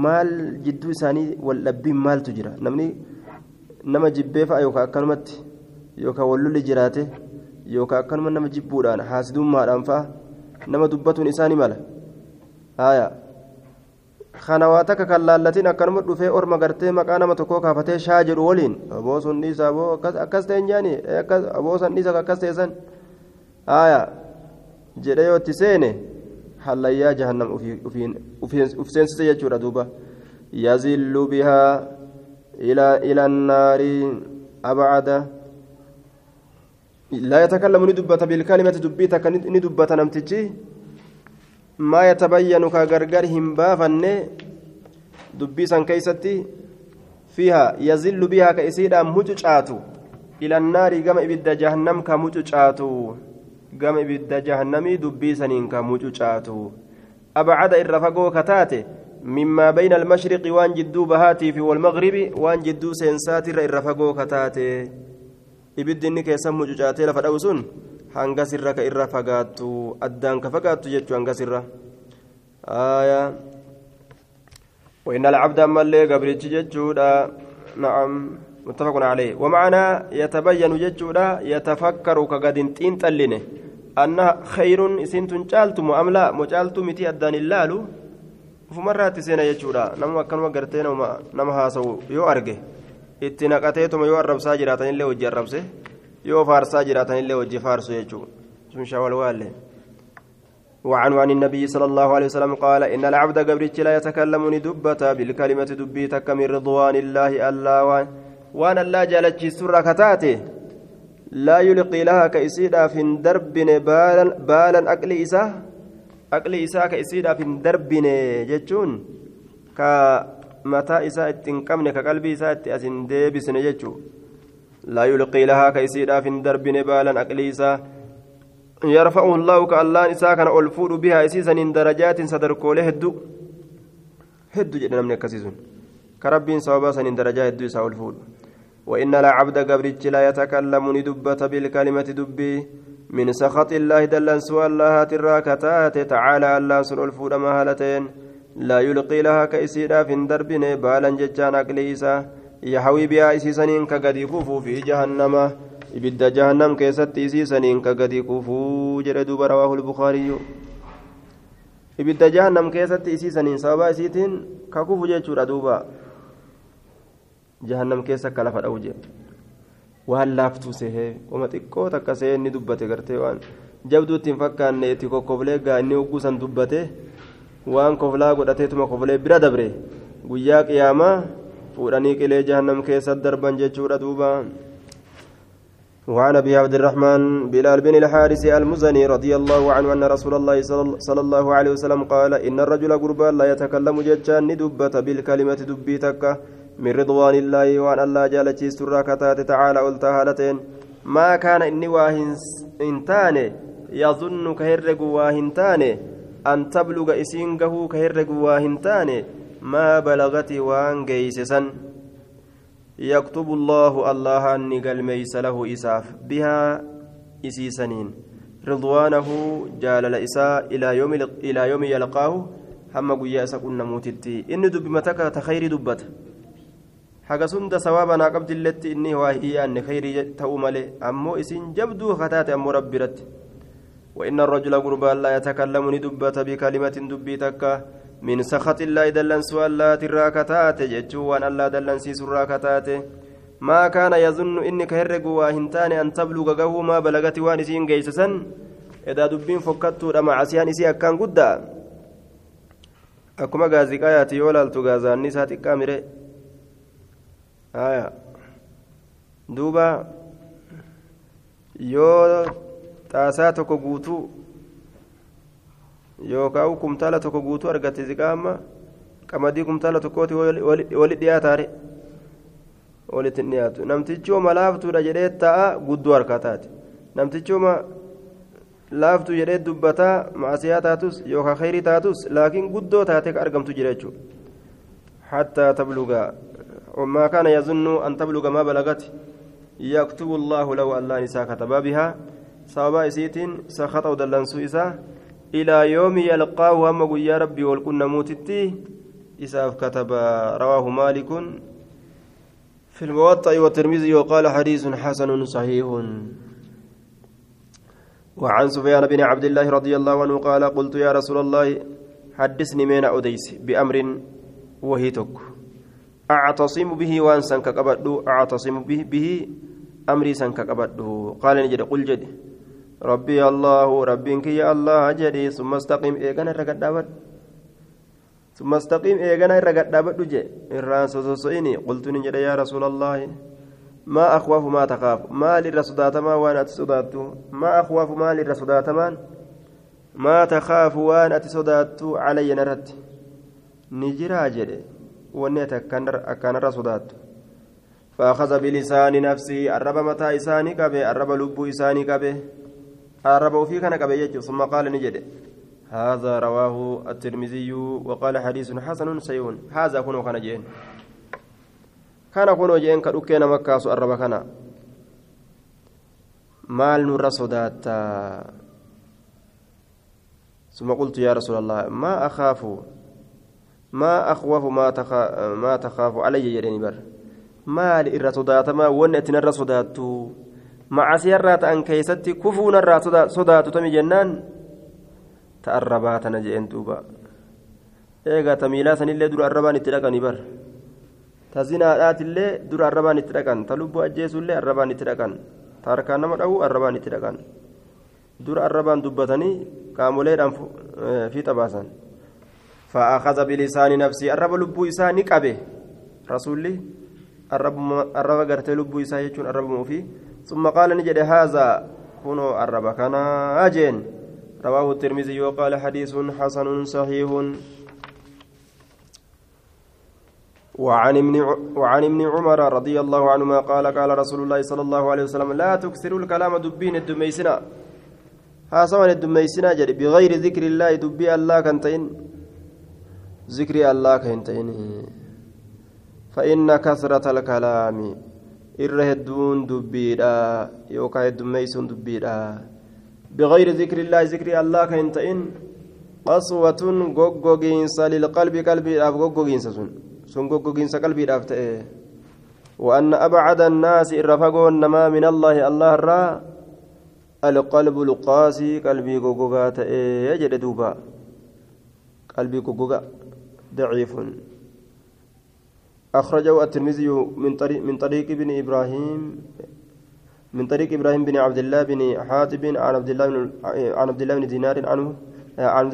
maal 0.06 0.32
jidduu 0.66 0.92
isaanii 0.98 1.28
wal 1.48 1.62
dhabbiin 1.68 1.98
maaltu 2.08 2.32
jira 2.38 2.52
namni 2.68 2.88
nama 3.86 4.12
jibbee 4.12 4.46
fa'a 4.46 4.62
yookaan 4.62 4.88
akkanumatti 4.88 5.36
yookaan 6.04 6.30
wallolli 6.30 6.62
jiraate 6.70 7.04
yookaan 7.76 8.04
akkanuma 8.04 8.30
nama 8.38 8.50
jibbuudhaan 8.56 9.02
haasidummaadhaan 9.10 9.84
fa'a 9.90 10.06
nama 10.68 10.88
dubbatuun 10.94 11.28
isaanii 11.34 11.56
mala 11.62 11.78
haaya 12.78 13.12
kana 14.48 14.70
waa 14.70 14.84
takka 14.84 15.06
kan 15.06 15.26
laallatiin 15.30 15.68
akkanuma 15.68 16.02
dhufee 16.08 16.30
orma 16.40 16.58
gartee 16.58 16.92
maqaa 16.92 17.20
nama 17.20 17.36
tokkoo 17.42 17.62
kaafatee 17.62 18.00
shaa 18.08 18.24
jedhu 18.30 18.48
waliin 18.48 18.76
aboo 19.00 19.20
sun 19.22 19.42
dhiisa 19.42 19.68
aboo 19.68 19.88
akkas 20.26 20.48
ta'e 20.48 20.62
nyaani 20.62 20.98
aboo 21.54 21.78
san 21.84 21.96
dhiisa 21.96 22.18
akkas 22.24 22.40
ta'e 22.40 22.54
san 22.54 22.74
haaya 23.68 24.02
jedhee 25.08 25.28
yoo 25.30 25.38
itti 25.44 25.54
seene 25.62 25.90
hallayyaa 26.68 27.14
jahannam 27.22 27.54
uf 27.54 28.92
jechuudha 29.20 29.60
duuba 29.60 29.88
yazillu 30.66 31.28
bihaa 31.28 31.95
إلى 32.61 32.87
إلى 33.09 33.23
النار 33.27 33.81
أبعد 34.65 35.09
لا 37.11 37.39
يتكلم 37.45 37.83
ندبة 37.91 38.23
بالكلمة 38.31 38.71
دبيتك 38.71 39.27
ندبة 39.27 39.91
نمتجي 39.99 40.43
ما 41.79 42.01
يتبين 42.11 42.65
كغرغر 42.69 43.25
همبافن 43.27 44.05
دبيسا 45.35 45.79
كيستي 45.89 46.35
فيها 47.35 47.77
يزل 47.81 48.21
بها 48.29 48.53
كيسيدا 48.53 49.03
مججاتو 49.03 49.79
إلى 50.43 50.57
النار 50.57 50.93
كما 51.01 51.25
إبدا 51.25 51.55
جهنم 51.55 52.01
كمججاتو 52.01 53.15
كما 53.81 54.01
إبدا 54.01 54.39
جهنمي 54.39 54.97
دبيسا 54.97 55.49
كمججاتو 55.73 56.71
أبعد 57.37 57.73
إرفقو 57.75 58.31
كتاتي 58.31 58.85
مما 59.26 59.72
بين 59.72 59.94
المشرق 59.94 60.46
وان 60.54 60.74
جدو 60.78 61.06
بهاتي 61.06 61.50
في 61.52 61.62
والمغرب 61.62 62.38
وان 62.38 62.60
جدو 62.62 62.94
سينساتي 62.94 63.52
الرفقو 63.52 64.14
كتاتي. 64.14 64.90
ibiddinni 65.76 66.24
keessan 66.24 66.56
mucucaatee 66.56 67.04
lafa 67.10 67.22
dha'u 67.26 67.40
sun 67.40 67.58
hanga 68.16 68.46
sirra 68.48 68.72
ka 68.78 68.84
irra 68.90 69.12
fagaattu 69.12 69.98
addaan 70.08 70.40
ka 70.44 70.48
fagaattu 70.54 70.88
jechuu 70.94 71.16
hanga 71.18 71.34
sirra 71.36 71.62
aayaa 72.64 73.34
وإن 75.06 75.26
العبد 75.26 75.60
أما 75.60 75.82
اللي 75.82 76.02
قبرتش 76.10 76.46
ججودا 76.46 77.32
نعم 77.78 78.12
متفق 78.66 78.96
عليه. 78.98 79.36
ومعنى 79.38 80.10
يتبين 80.12 80.74
ججودا 80.78 81.40
يتفكر 81.46 82.18
كقد 82.26 82.58
انتين 82.58 82.98
تلنه 82.98 83.42
أنها 83.98 84.42
خير 84.56 85.04
إسنت 85.04 85.34
جالتم 85.52 85.92
أم 85.92 86.10
لا؟ 86.10 86.32
مجالتم 86.32 86.88
متي 86.88 87.10
أدان 87.10 87.36
اللالو. 87.36 87.80
Fumarraatti 88.74 89.22
seena 89.22 89.44
jechuudha 89.44 89.94
nama 89.98 90.20
akkanuma 90.22 90.50
gartee 90.50 90.84
nama 90.84 91.54
haasawu 91.54 92.04
yoo 92.10 92.26
arge 92.26 92.56
itti 93.22 93.48
naqateetuma 93.48 94.08
yoo 94.08 94.18
arrabsaa 94.18 94.58
jiraatanillee 94.58 95.08
hojii 95.12 95.28
arrabse 95.32 95.64
yoo 96.24 96.46
faarsaa 96.46 96.84
jiraatanillee 96.84 97.38
hojii 97.42 97.60
faarsu 97.60 97.94
jechuudha 97.94 98.32
sun 98.74 98.86
shawalwaalle 98.86 99.54
وعن 100.86 101.14
عن 101.14 101.32
النبي 101.32 101.68
صلى 101.68 101.86
الله 101.86 102.14
عليه 102.16 102.26
وسلم 102.26 102.56
قال 102.56 102.84
إن 102.84 103.06
العبد 103.06 103.38
قبرتش 103.50 103.80
لا 103.80 103.96
يتكلم 103.98 104.54
ندبة 104.54 105.14
بالكلمة 105.18 105.64
دبيتك 105.64 106.30
من 106.30 106.46
رضوان 106.46 106.96
الله 106.96 107.50
الله 107.50 108.08
وأن 108.54 108.78
الله 108.78 109.04
جلت 109.04 109.46
سر 109.46 109.82
كتاته 109.82 110.38
لا 111.32 111.60
يلقي 111.60 112.04
لها 112.04 112.28
كإسيدا 112.28 112.88
في 112.88 113.02
درب 113.26 113.54
بالا, 113.90 114.24
بالا 114.50 114.94
أكل 114.94 115.12
إساه 115.12 115.54
aqli 116.40 116.64
isaa 116.68 116.90
ka 116.92 117.02
isiidhaaf 117.04 117.40
hin 117.46 117.56
darbine 117.66 118.16
jechuun 118.52 119.00
ka 119.80 119.92
mataa 120.76 121.02
isaa 121.10 121.32
itti 121.34 121.52
hin 121.54 121.64
qabne 121.70 121.96
ka 121.98 122.06
qalbii 122.10 122.36
isaa 122.38 122.54
itti 122.58 122.76
as 122.78 122.84
hin 122.90 123.02
deebisne 123.12 123.66
jechuu 123.68 123.96
لا 124.88 125.04
يلقي 125.06 125.46
لها 125.46 125.70
كيسيدا 125.70 126.22
في 126.22 126.30
درب 126.46 126.64
بالا 126.64 127.22
أقليسا 127.22 127.72
يرفعه 128.84 129.36
الله 129.36 129.60
كالله 129.66 130.12
إساء 130.12 130.34
كان 130.38 130.48
ألفود 130.48 130.92
بها 131.04 131.26
إسيسا 131.26 131.54
من 131.54 131.72
درجات 131.74 132.22
صدركوله 132.22 132.88
هدو 132.88 133.10
هدو 134.56 134.78
جدنا 134.82 135.02
من 135.02 135.16
كسيسون 135.16 135.56
كربين 136.22 136.60
صوابا 136.60 136.92
سن 136.92 137.16
درجات 137.16 137.54
هدو 137.54 137.66
إساء 137.66 137.88
ألفود 137.88 138.16
وإن 138.90 139.12
لا 139.24 139.30
عبد 139.38 139.58
قبرتش 139.70 140.08
لا 140.14 140.30
يتكلم 140.30 140.84
ندبة 140.98 141.42
بالكلمة 141.52 142.08
دبي 142.20 142.54
من 143.10 143.34
سخط 143.34 143.72
الله 143.74 144.06
دلن 144.06 144.40
سوى 144.40 144.66
الله 144.66 145.04
تراكتات 145.04 145.98
تعالى 145.98 146.58
الله 146.58 146.82
سن 146.82 147.04
ألفود 147.04 147.34
مهالتين 147.34 148.08
لا 148.56 148.80
يلقي 148.80 149.22
لها 149.22 149.46
كيسيدا 149.46 150.04
في 150.04 150.16
درب 150.26 150.48
بالا 150.82 151.10
ججان 151.10 151.56
أقليسا 151.56 152.26
يحوي 152.64 153.08
بها 153.08 153.36
إسيسا 153.36 153.86
كقد 153.86 154.18
كفو 154.18 154.60
في 154.60 154.82
جهنم 154.82 155.36
ibidda 155.96 156.28
jahannam 156.36 156.76
keessatti 156.76 157.24
isii 157.24 157.46
saniin 157.48 157.80
ka 157.82 157.94
gadi 157.96 158.20
kufuu 158.30 159.02
jedhe 159.08 159.24
duuba 159.28 159.48
rawaahu 159.48 159.76
lbukaariyyu 159.80 160.40
ibidda 162.04 162.30
jahannam 162.36 162.68
keessatti 162.72 163.14
isii 163.16 163.32
saniin 163.32 163.58
sababa 163.58 163.90
isiitiin 163.96 164.34
ka 164.70 164.84
kufu 164.84 165.08
jechuudha 165.08 165.46
waan 170.12 170.36
laaftuu 170.38 170.74
sehee 170.80 171.12
oma 171.32 171.48
xiqqoo 171.54 171.88
takka 171.94 172.16
sehee 172.20 172.36
inni 172.40 172.54
dubbate 172.56 172.86
gartee 172.92 173.18
waan 173.24 173.40
jabduutti 173.94 174.32
hin 174.32 174.40
fakkaanne 174.44 174.92
itti 174.96 175.12
kokkoflee 175.14 175.58
gaa 175.66 175.80
inni 175.84 175.96
hogguu 176.00 176.22
san 176.26 176.38
dubbate 176.44 176.80
waan 177.76 177.98
koflaa 178.04 178.36
godhateetuma 178.40 178.88
koflee 178.92 179.18
bira 179.26 179.40
dabre 179.46 179.68
guyyaa 180.30 180.64
qiyaamaa 180.70 181.16
fuudhanii 181.76 182.16
qilee 182.22 182.44
jahannam 182.50 182.86
keessa 182.90 183.20
darban 183.26 183.60
jechuudha 183.64 184.00
duuba 184.06 184.30
وعن 186.08 186.36
ابي 186.36 186.54
عبد 186.58 186.74
الرحمن 186.78 187.22
بلال 187.50 187.82
بن 187.82 187.96
الحارث 188.02 188.46
المزني 188.46 189.04
رضي 189.16 189.32
الله 189.36 189.64
عنه 189.74 189.90
ان 189.94 190.04
رسول 190.16 190.34
الله 190.40 190.58
صلى 191.08 191.22
الله 191.26 191.46
عليه 191.58 191.72
وسلم 191.76 192.02
قال 192.14 192.32
ان 192.48 192.58
الرجل 192.66 192.92
قربان 193.04 193.34
لا 193.38 193.46
يتكلم 193.52 193.96
ججان 194.08 194.44
ندبت 194.50 194.96
بالكلمة 195.06 195.60
دبيتك 195.70 196.24
من 196.80 196.92
رضوان 196.92 197.36
الله 197.36 197.80
وأن 197.80 198.00
الله 198.00 198.28
جل 198.28 198.72
سرا 198.72 199.02
كتات 199.02 199.40
تعالى 199.42 199.80
قلت 199.80 200.06
هالتين 200.06 200.60
ما 201.06 201.36
كان 201.36 201.62
إني 201.62 201.88
واهن 201.88 202.36
انتان 202.82 203.38
يظن 203.90 204.54
كهرق 204.54 205.02
واهنتان 205.02 205.82
أن 206.48 206.70
تبلغ 206.70 207.22
اسينه 207.22 207.88
كهرق 207.88 208.30
واهنتان 208.32 209.24
ما 209.62 210.00
بلغت 210.00 210.52
وان 210.52 211.06
جيسسا 211.06 211.70
يكتب 213.00 213.48
الله 213.54 214.12
الله 214.12 214.56
أني 214.56 214.80
قلميس 214.80 215.36
له 215.36 215.74
إساف. 215.74 216.06
بها 216.30 216.82
إسيسنين. 217.46 218.12
رضوانه 218.68 219.28
جال 219.82 220.16
إساء 220.16 220.76
إلى 220.76 220.98
يوم 220.98 221.14
إلى 221.44 221.70
يوم 221.70 221.84
يلقاه. 221.84 222.50
هم 222.96 223.22
قيا 223.22 223.46
سكن 223.46 223.82
موتتي. 223.82 224.46
إن 224.54 224.70
دب 224.70 224.88
متك 224.88 225.18
تخير 225.18 225.64
دبت 227.26 227.32
حاجة 227.32 227.46
سند 227.46 227.78
ثوابنا 227.78 228.26
قبل 228.26 228.68
التي 228.68 228.92
إني 228.92 229.16
وهي 229.16 229.64
أن 229.66 229.82
خير 229.82 230.36
تؤمل 230.38 230.78
أمو 231.04 231.36
إسين 231.42 231.74
جبدو 231.74 232.14
خطات 232.14 232.50
أمو 232.50 232.72
ربرت 232.72 233.18
وإن 234.16 234.40
الرجل 234.40 234.74
قربا 234.82 235.14
لا 235.14 235.30
يتكلم 235.38 235.86
ندبت 235.96 236.38
بكلمة 236.40 236.96
دبي 237.12 237.36
من 238.22 238.44
سخط 238.44 238.82
الله 238.82 239.10
دلن 239.10 239.42
سؤالات 239.42 240.04
الراكتات 240.04 240.82
جتشوان 240.82 241.44
الله 241.50 241.68
دلن 241.68 241.98
سيس 242.00 242.22
الراكتات 242.22 242.88
ما 243.62 243.88
كان 243.88 244.14
يظن 244.14 244.58
إنك 244.70 244.94
هرق 244.94 245.26
واهنتان 245.26 245.92
أن 245.92 246.14
تبلغ 246.14 246.48
قهو 246.60 246.82
ما 246.90 246.98
بلغت 247.00 247.38
وانسين 247.40 247.84
قيسسا 247.90 248.28
إذا 249.10 249.26
دبين 249.32 249.60
فكتو 249.66 250.12
لما 250.16 250.34
عسيان 250.40 250.70
إسي 250.70 250.90
أكان 250.90 251.18
قدا 251.18 251.50
أكما 253.40 253.68
غازي 253.74 253.98
قاياتي 253.98 254.36
يولالتو 254.36 254.80
غازان 254.86 255.22
نساتي 255.22 255.56
كاميري 255.66 256.25
duuba. 259.56 260.06
Yoo 261.80 262.46
xaasaa 263.12 263.54
tokko 263.54 263.78
guutuu 263.78 264.22
yookaan 266.30 266.78
kumtaala 266.78 267.20
tokko 267.20 267.42
guutuu 267.42 267.70
argatte 267.70 268.06
ziqaama 268.06 268.54
qamadii 269.28 269.66
kumtaala 269.66 270.00
tokkooti 270.00 270.34
wali 271.02 271.16
dhiyaataare. 271.22 271.66
Walitti 273.12 273.42
hin 273.42 273.52
dhiyaatu. 273.52 273.86
Namtichooma 273.86 274.54
laaftuudha 274.54 275.02
jedhee 275.08 275.30
ta'a 275.30 275.68
guddoo 275.90 276.14
harkaa 276.14 276.40
taate. 276.40 276.70
Namtichooma 277.16 277.74
laaftu 278.92 279.36
jedhee 279.40 279.60
dubbataa 279.66 280.16
maasiyaa 280.46 280.82
taatus 280.88 281.22
yookaan 281.34 281.58
khayrii 281.58 281.82
taatus 281.90 282.26
laakiin 282.38 282.72
guddoo 282.78 283.06
taatee 283.06 283.34
argamtu 283.46 283.74
jira 283.78 283.94
jechuudha. 283.94 284.20
Hattaa 285.32 285.74
tablugaa. 285.74 286.28
وما 286.98 287.28
كان 287.28 287.46
يظن 287.46 288.06
أن 288.06 288.18
تبلغ 288.18 288.50
ما 288.50 288.64
بلغت 288.64 289.12
يكتب 289.80 290.30
الله 290.36 290.76
له 290.76 291.00
الله 291.00 291.20
نساء 291.20 291.44
كتب 291.54 291.72
بها 291.84 292.16
إسيت 293.08 293.38
سخط 293.68 294.06
ودلنسو 294.06 294.60
إساه 294.60 295.00
إلى 295.54 295.92
يوم 295.92 296.18
يلقاه 296.18 296.92
هم 296.92 297.18
يا 297.18 297.38
ربي 297.38 297.64
والكن 297.64 298.04
موتتي 298.04 298.74
إساف 299.44 299.76
كتب 299.76 300.10
رواه 300.64 300.90
مالك. 300.90 301.30
في 302.96 303.06
الموطأ 303.06 303.60
والترمذي 303.60 304.14
وقال 304.14 304.48
حديث 304.48 304.88
حسن 304.88 305.46
صحيح. 305.46 305.86
وعن 308.38 308.68
سفيان 308.68 309.08
بن 309.08 309.22
عبد 309.22 309.46
الله 309.46 309.70
رضي 309.70 309.96
الله 309.96 310.22
عنه 310.22 310.38
قال 310.38 310.64
قلت 310.64 310.96
يا 310.96 311.12
رسول 311.12 311.38
الله 311.38 311.68
حدثني 312.36 312.86
من 312.86 313.06
أديس 313.06 313.54
بأمر 313.64 314.20
وهيتك 314.82 315.55
أعتصم 316.32 316.96
به 316.96 317.22
وأنسى 317.22 317.60
كقبض 317.60 318.24
أعتصم 318.28 318.84
به, 318.84 319.06
به 319.12 319.48
أمري 320.10 320.34
سنك 320.34 320.60
قبض 320.70 321.00
قال 321.42 321.58
نجد 321.58 321.82
قل 321.82 322.04
جد 322.06 322.24
ربي 323.02 323.48
الله 323.48 324.06
ربك 324.06 324.48
يا 324.48 324.72
الله 324.72 325.12
جدي 325.12 325.52
ثم 325.52 325.74
استقم 325.74 326.16
إيغانا 326.16 326.52
رقد 326.52 326.80
دابد. 326.80 327.06
ثم 328.56 328.74
استقم 328.74 329.18
إيغانا 329.18 329.60
رقد 329.60 329.92
دابد 329.92 330.22
جي. 330.28 330.44
إران 330.72 331.08
سوسوسيني 331.08 331.76
قلت 331.76 332.08
نجد 332.08 332.36
يا 332.36 332.56
رسول 332.56 332.84
الله 332.84 333.30
ما 334.06 334.38
أخواف 334.38 334.64
ما 334.64 334.86
تخاف؟ 334.86 335.20
ما 335.32 335.62
للرسودات 335.62 336.18
ما 336.18 336.36
وأنا 336.36 336.62
أتصدات 336.62 337.16
ما 337.52 337.82
أخواف 337.82 338.10
ما 338.12 338.34
للرسودات 338.34 338.90
ما؟ 340.16 340.46
تخاف 340.46 340.98
وأنا 340.98 341.36
أتصدات 341.36 342.04
علي 342.04 342.54
نرد. 342.54 342.90
نجرا 343.92 344.48
جدي. 344.48 344.95
ونيت 345.42 345.74
أكان 346.34 346.56
رسودات 346.56 347.12
فأخذ 348.18 348.52
بلسان 348.60 349.22
نفسي 349.22 349.76
الرب 349.78 349.98
متى 349.98 350.36
إساني 350.36 350.74
كبه 350.74 351.12
الرب 351.12 351.32
لب 351.32 351.58
إساني 351.72 352.04
كبه 352.04 352.36
الرب 353.26 353.56
في 353.68 353.80
كان 353.80 353.96
كبه 353.96 354.40
ثم 354.48 354.62
قال 354.62 354.86
نجد 354.92 355.16
هذا 355.90 356.40
رواه 356.40 357.04
الترمذي 357.12 357.74
وقال 357.74 358.38
حديث 358.38 358.72
حسن 358.72 359.20
سيون 359.20 359.56
هذا 359.72 360.02
كنو 360.02 360.24
كان 360.24 360.42
جين 360.42 360.64
كان 362.34 362.50
كنو 362.56 362.78
جين 362.78 363.02
كدوكينا 363.02 363.46
مكة 363.46 363.94
الرب 363.94 364.18
كان 364.20 364.34
مال 366.70 367.08
نور 367.08 367.30
صدات 367.30 367.84
ثم 370.72 370.94
قلت 370.94 371.18
يا 371.18 371.34
رسول 371.34 371.56
الله 371.58 371.90
ما 371.90 372.26
أخاف 372.26 372.66
ما 374.02 374.14
أخوف 374.32 374.64
ما 374.78 374.88
تخاف 374.98 375.30
ما 375.64 375.74
تخاف 375.86 376.14
علي 376.26 376.46
يريني 376.56 376.80
بر 376.84 376.96
macasiyarraa 380.90 381.58
ta'an 381.58 381.82
keeysatti 381.84 382.38
kufuu 382.38 382.70
narraa 382.72 383.02
sodaatu 383.36 383.72
tami 383.74 383.90
jennaan 383.90 384.30
ta 385.66 385.74
arrabaa 385.82 386.20
tana 386.22 386.40
jeen 386.46 386.70
duuba 386.70 387.02
eegaa 388.26 388.56
ta 388.62 388.70
miilaa 388.70 388.96
sanillee 389.00 389.30
dura 389.34 389.46
arrabaan 389.50 389.76
itti 389.82 389.90
dhaqanii 389.96 390.22
bar 390.22 390.38
ta 391.54 391.64
zinaadhaatillee 391.70 392.50
dura 392.70 392.88
arrabaan 392.88 393.18
itti 393.22 393.34
dhaqan 393.34 393.66
ta 393.66 393.74
lubbuu 393.82 394.06
ajjeesullee 394.06 394.58
arrabaan 394.62 394.94
itti 394.94 395.06
dhaqan 395.10 395.32
ta 395.82 395.88
harkaan 395.94 396.22
nama 396.22 396.38
dha'uu 396.42 396.62
arrabaan 396.68 396.96
itti 397.02 397.10
dhaqan 397.10 397.38
dura 398.46 398.62
arrabaan 398.70 399.02
dubbatanii 399.06 399.54
qaamoleedhaan 399.98 400.52
fiixa 401.34 401.54
baasan 401.58 401.86
فأخذ 402.96 403.38
بلسان 403.44 403.92
نفسي. 404.00 404.32
الرب 404.32 404.54
لبو 404.64 404.88
إساني 404.88 405.28
قبه 405.28 405.56
رسولي 406.32 406.74
الرب 407.52 408.40
قرت 408.50 408.70
لبو 408.72 409.04
إسا 409.04 409.20
يجون 409.20 409.46
الرب 409.52 409.68
موفي. 409.68 410.00
ثم 410.48 410.64
قال 410.72 410.90
نجد 410.98 411.20
هذا. 411.20 411.68
كنوا 412.24 412.64
الرب 412.64 412.88
كان 412.96 413.16
أجين. 413.68 413.96
رواه 414.64 414.92
الترمذي 414.92 415.42
وقال 415.42 415.76
حديث 415.76 416.16
حسن 416.40 416.68
صحيح. 416.86 417.30
وعن 420.76 421.16
ابن 421.18 421.36
وعن 421.76 422.04
ابن 422.04 422.22
عمر 422.34 422.60
رضي 422.74 422.96
الله 423.00 423.24
عنهما 423.32 423.60
قال 423.60 423.86
قال 423.88 424.10
رسول 424.18 424.40
الله 424.44 424.62
صلى 424.62 424.82
الله 424.82 425.04
عليه 425.12 425.24
وسلم 425.24 425.54
لا 425.54 425.76
تكثروا 425.76 426.20
الكلام 426.20 426.58
دبين 426.58 426.96
الدميسنا 426.96 427.62
هاسوان 428.74 429.10
الدميسنا 429.10 429.74
جري. 429.80 429.94
بغير 429.94 430.32
ذكر 430.46 430.64
الله 430.64 430.96
دبي 430.96 431.28
الله 431.36 431.58
كنتين 431.62 432.02
ذكر 433.50 433.76
الله 433.92 434.18
كنتين 434.18 434.68
فإن 436.36 436.76
كثرة 436.76 437.26
الكلام 437.32 438.00
hedduun 438.76 439.64
dubbiidha 439.68 440.68
yookaan 440.92 441.32
heddummeessuun 441.32 441.88
dubbiidha 441.88 442.60
بغير 443.36 443.76
ذكر 443.76 443.98
الله 444.00 444.22
ذكر 444.32 444.48
الله 444.60 444.86
كان 444.86 445.12
تئن 445.12 445.40
قسوة 446.26 446.82
غوغوغينسا 447.18 448.08
للقلب 448.08 448.56
قلبي 448.68 448.94
أف 449.08 449.14
غوغوغينسا 449.16 449.72
سن. 449.76 449.90
غوغوغينسا 450.32 451.04
قلبي 451.04 451.24
أف 451.28 451.44
وأن 452.80 453.14
أبعد 453.14 453.62
الناس 453.62 454.14
إرفقون 454.14 454.74
نما 454.80 455.10
من 455.10 455.26
الله 455.32 455.68
الله 455.68 455.94
الرا 456.00 456.22
القلب 457.44 457.96
القاسي 458.02 458.80
قلبي 458.80 459.16
غوغوغا 459.18 459.84
يجد 460.32 460.54
دوبا. 460.64 460.92
قلبي 462.38 462.60
غوغوغا. 462.60 463.00
ضعيف. 463.76 464.14
أخرجه 466.16 466.64
الترمذي 466.64 467.08
من 467.44 467.56
طريق 467.56 467.84
من 467.84 467.98
طريق 467.98 468.32
ابن 468.32 468.50
إبراهيم 468.60 469.22
من 470.54 470.68
طريق 470.68 470.94
إبراهيم 470.94 471.26
بن 471.26 471.36
عبد 471.38 471.58
الله 471.58 471.84
بن 471.84 472.02
حاتب 472.28 472.64
عن 472.66 472.96
عبد 472.96 473.10
الله 473.10 473.28
بن 473.28 473.52
عن 474.00 474.08
عبد 474.10 474.22
الله 474.22 474.36
بن 474.36 474.48
دينار 474.48 474.78
عنه 474.90 475.16
عن 475.60 475.86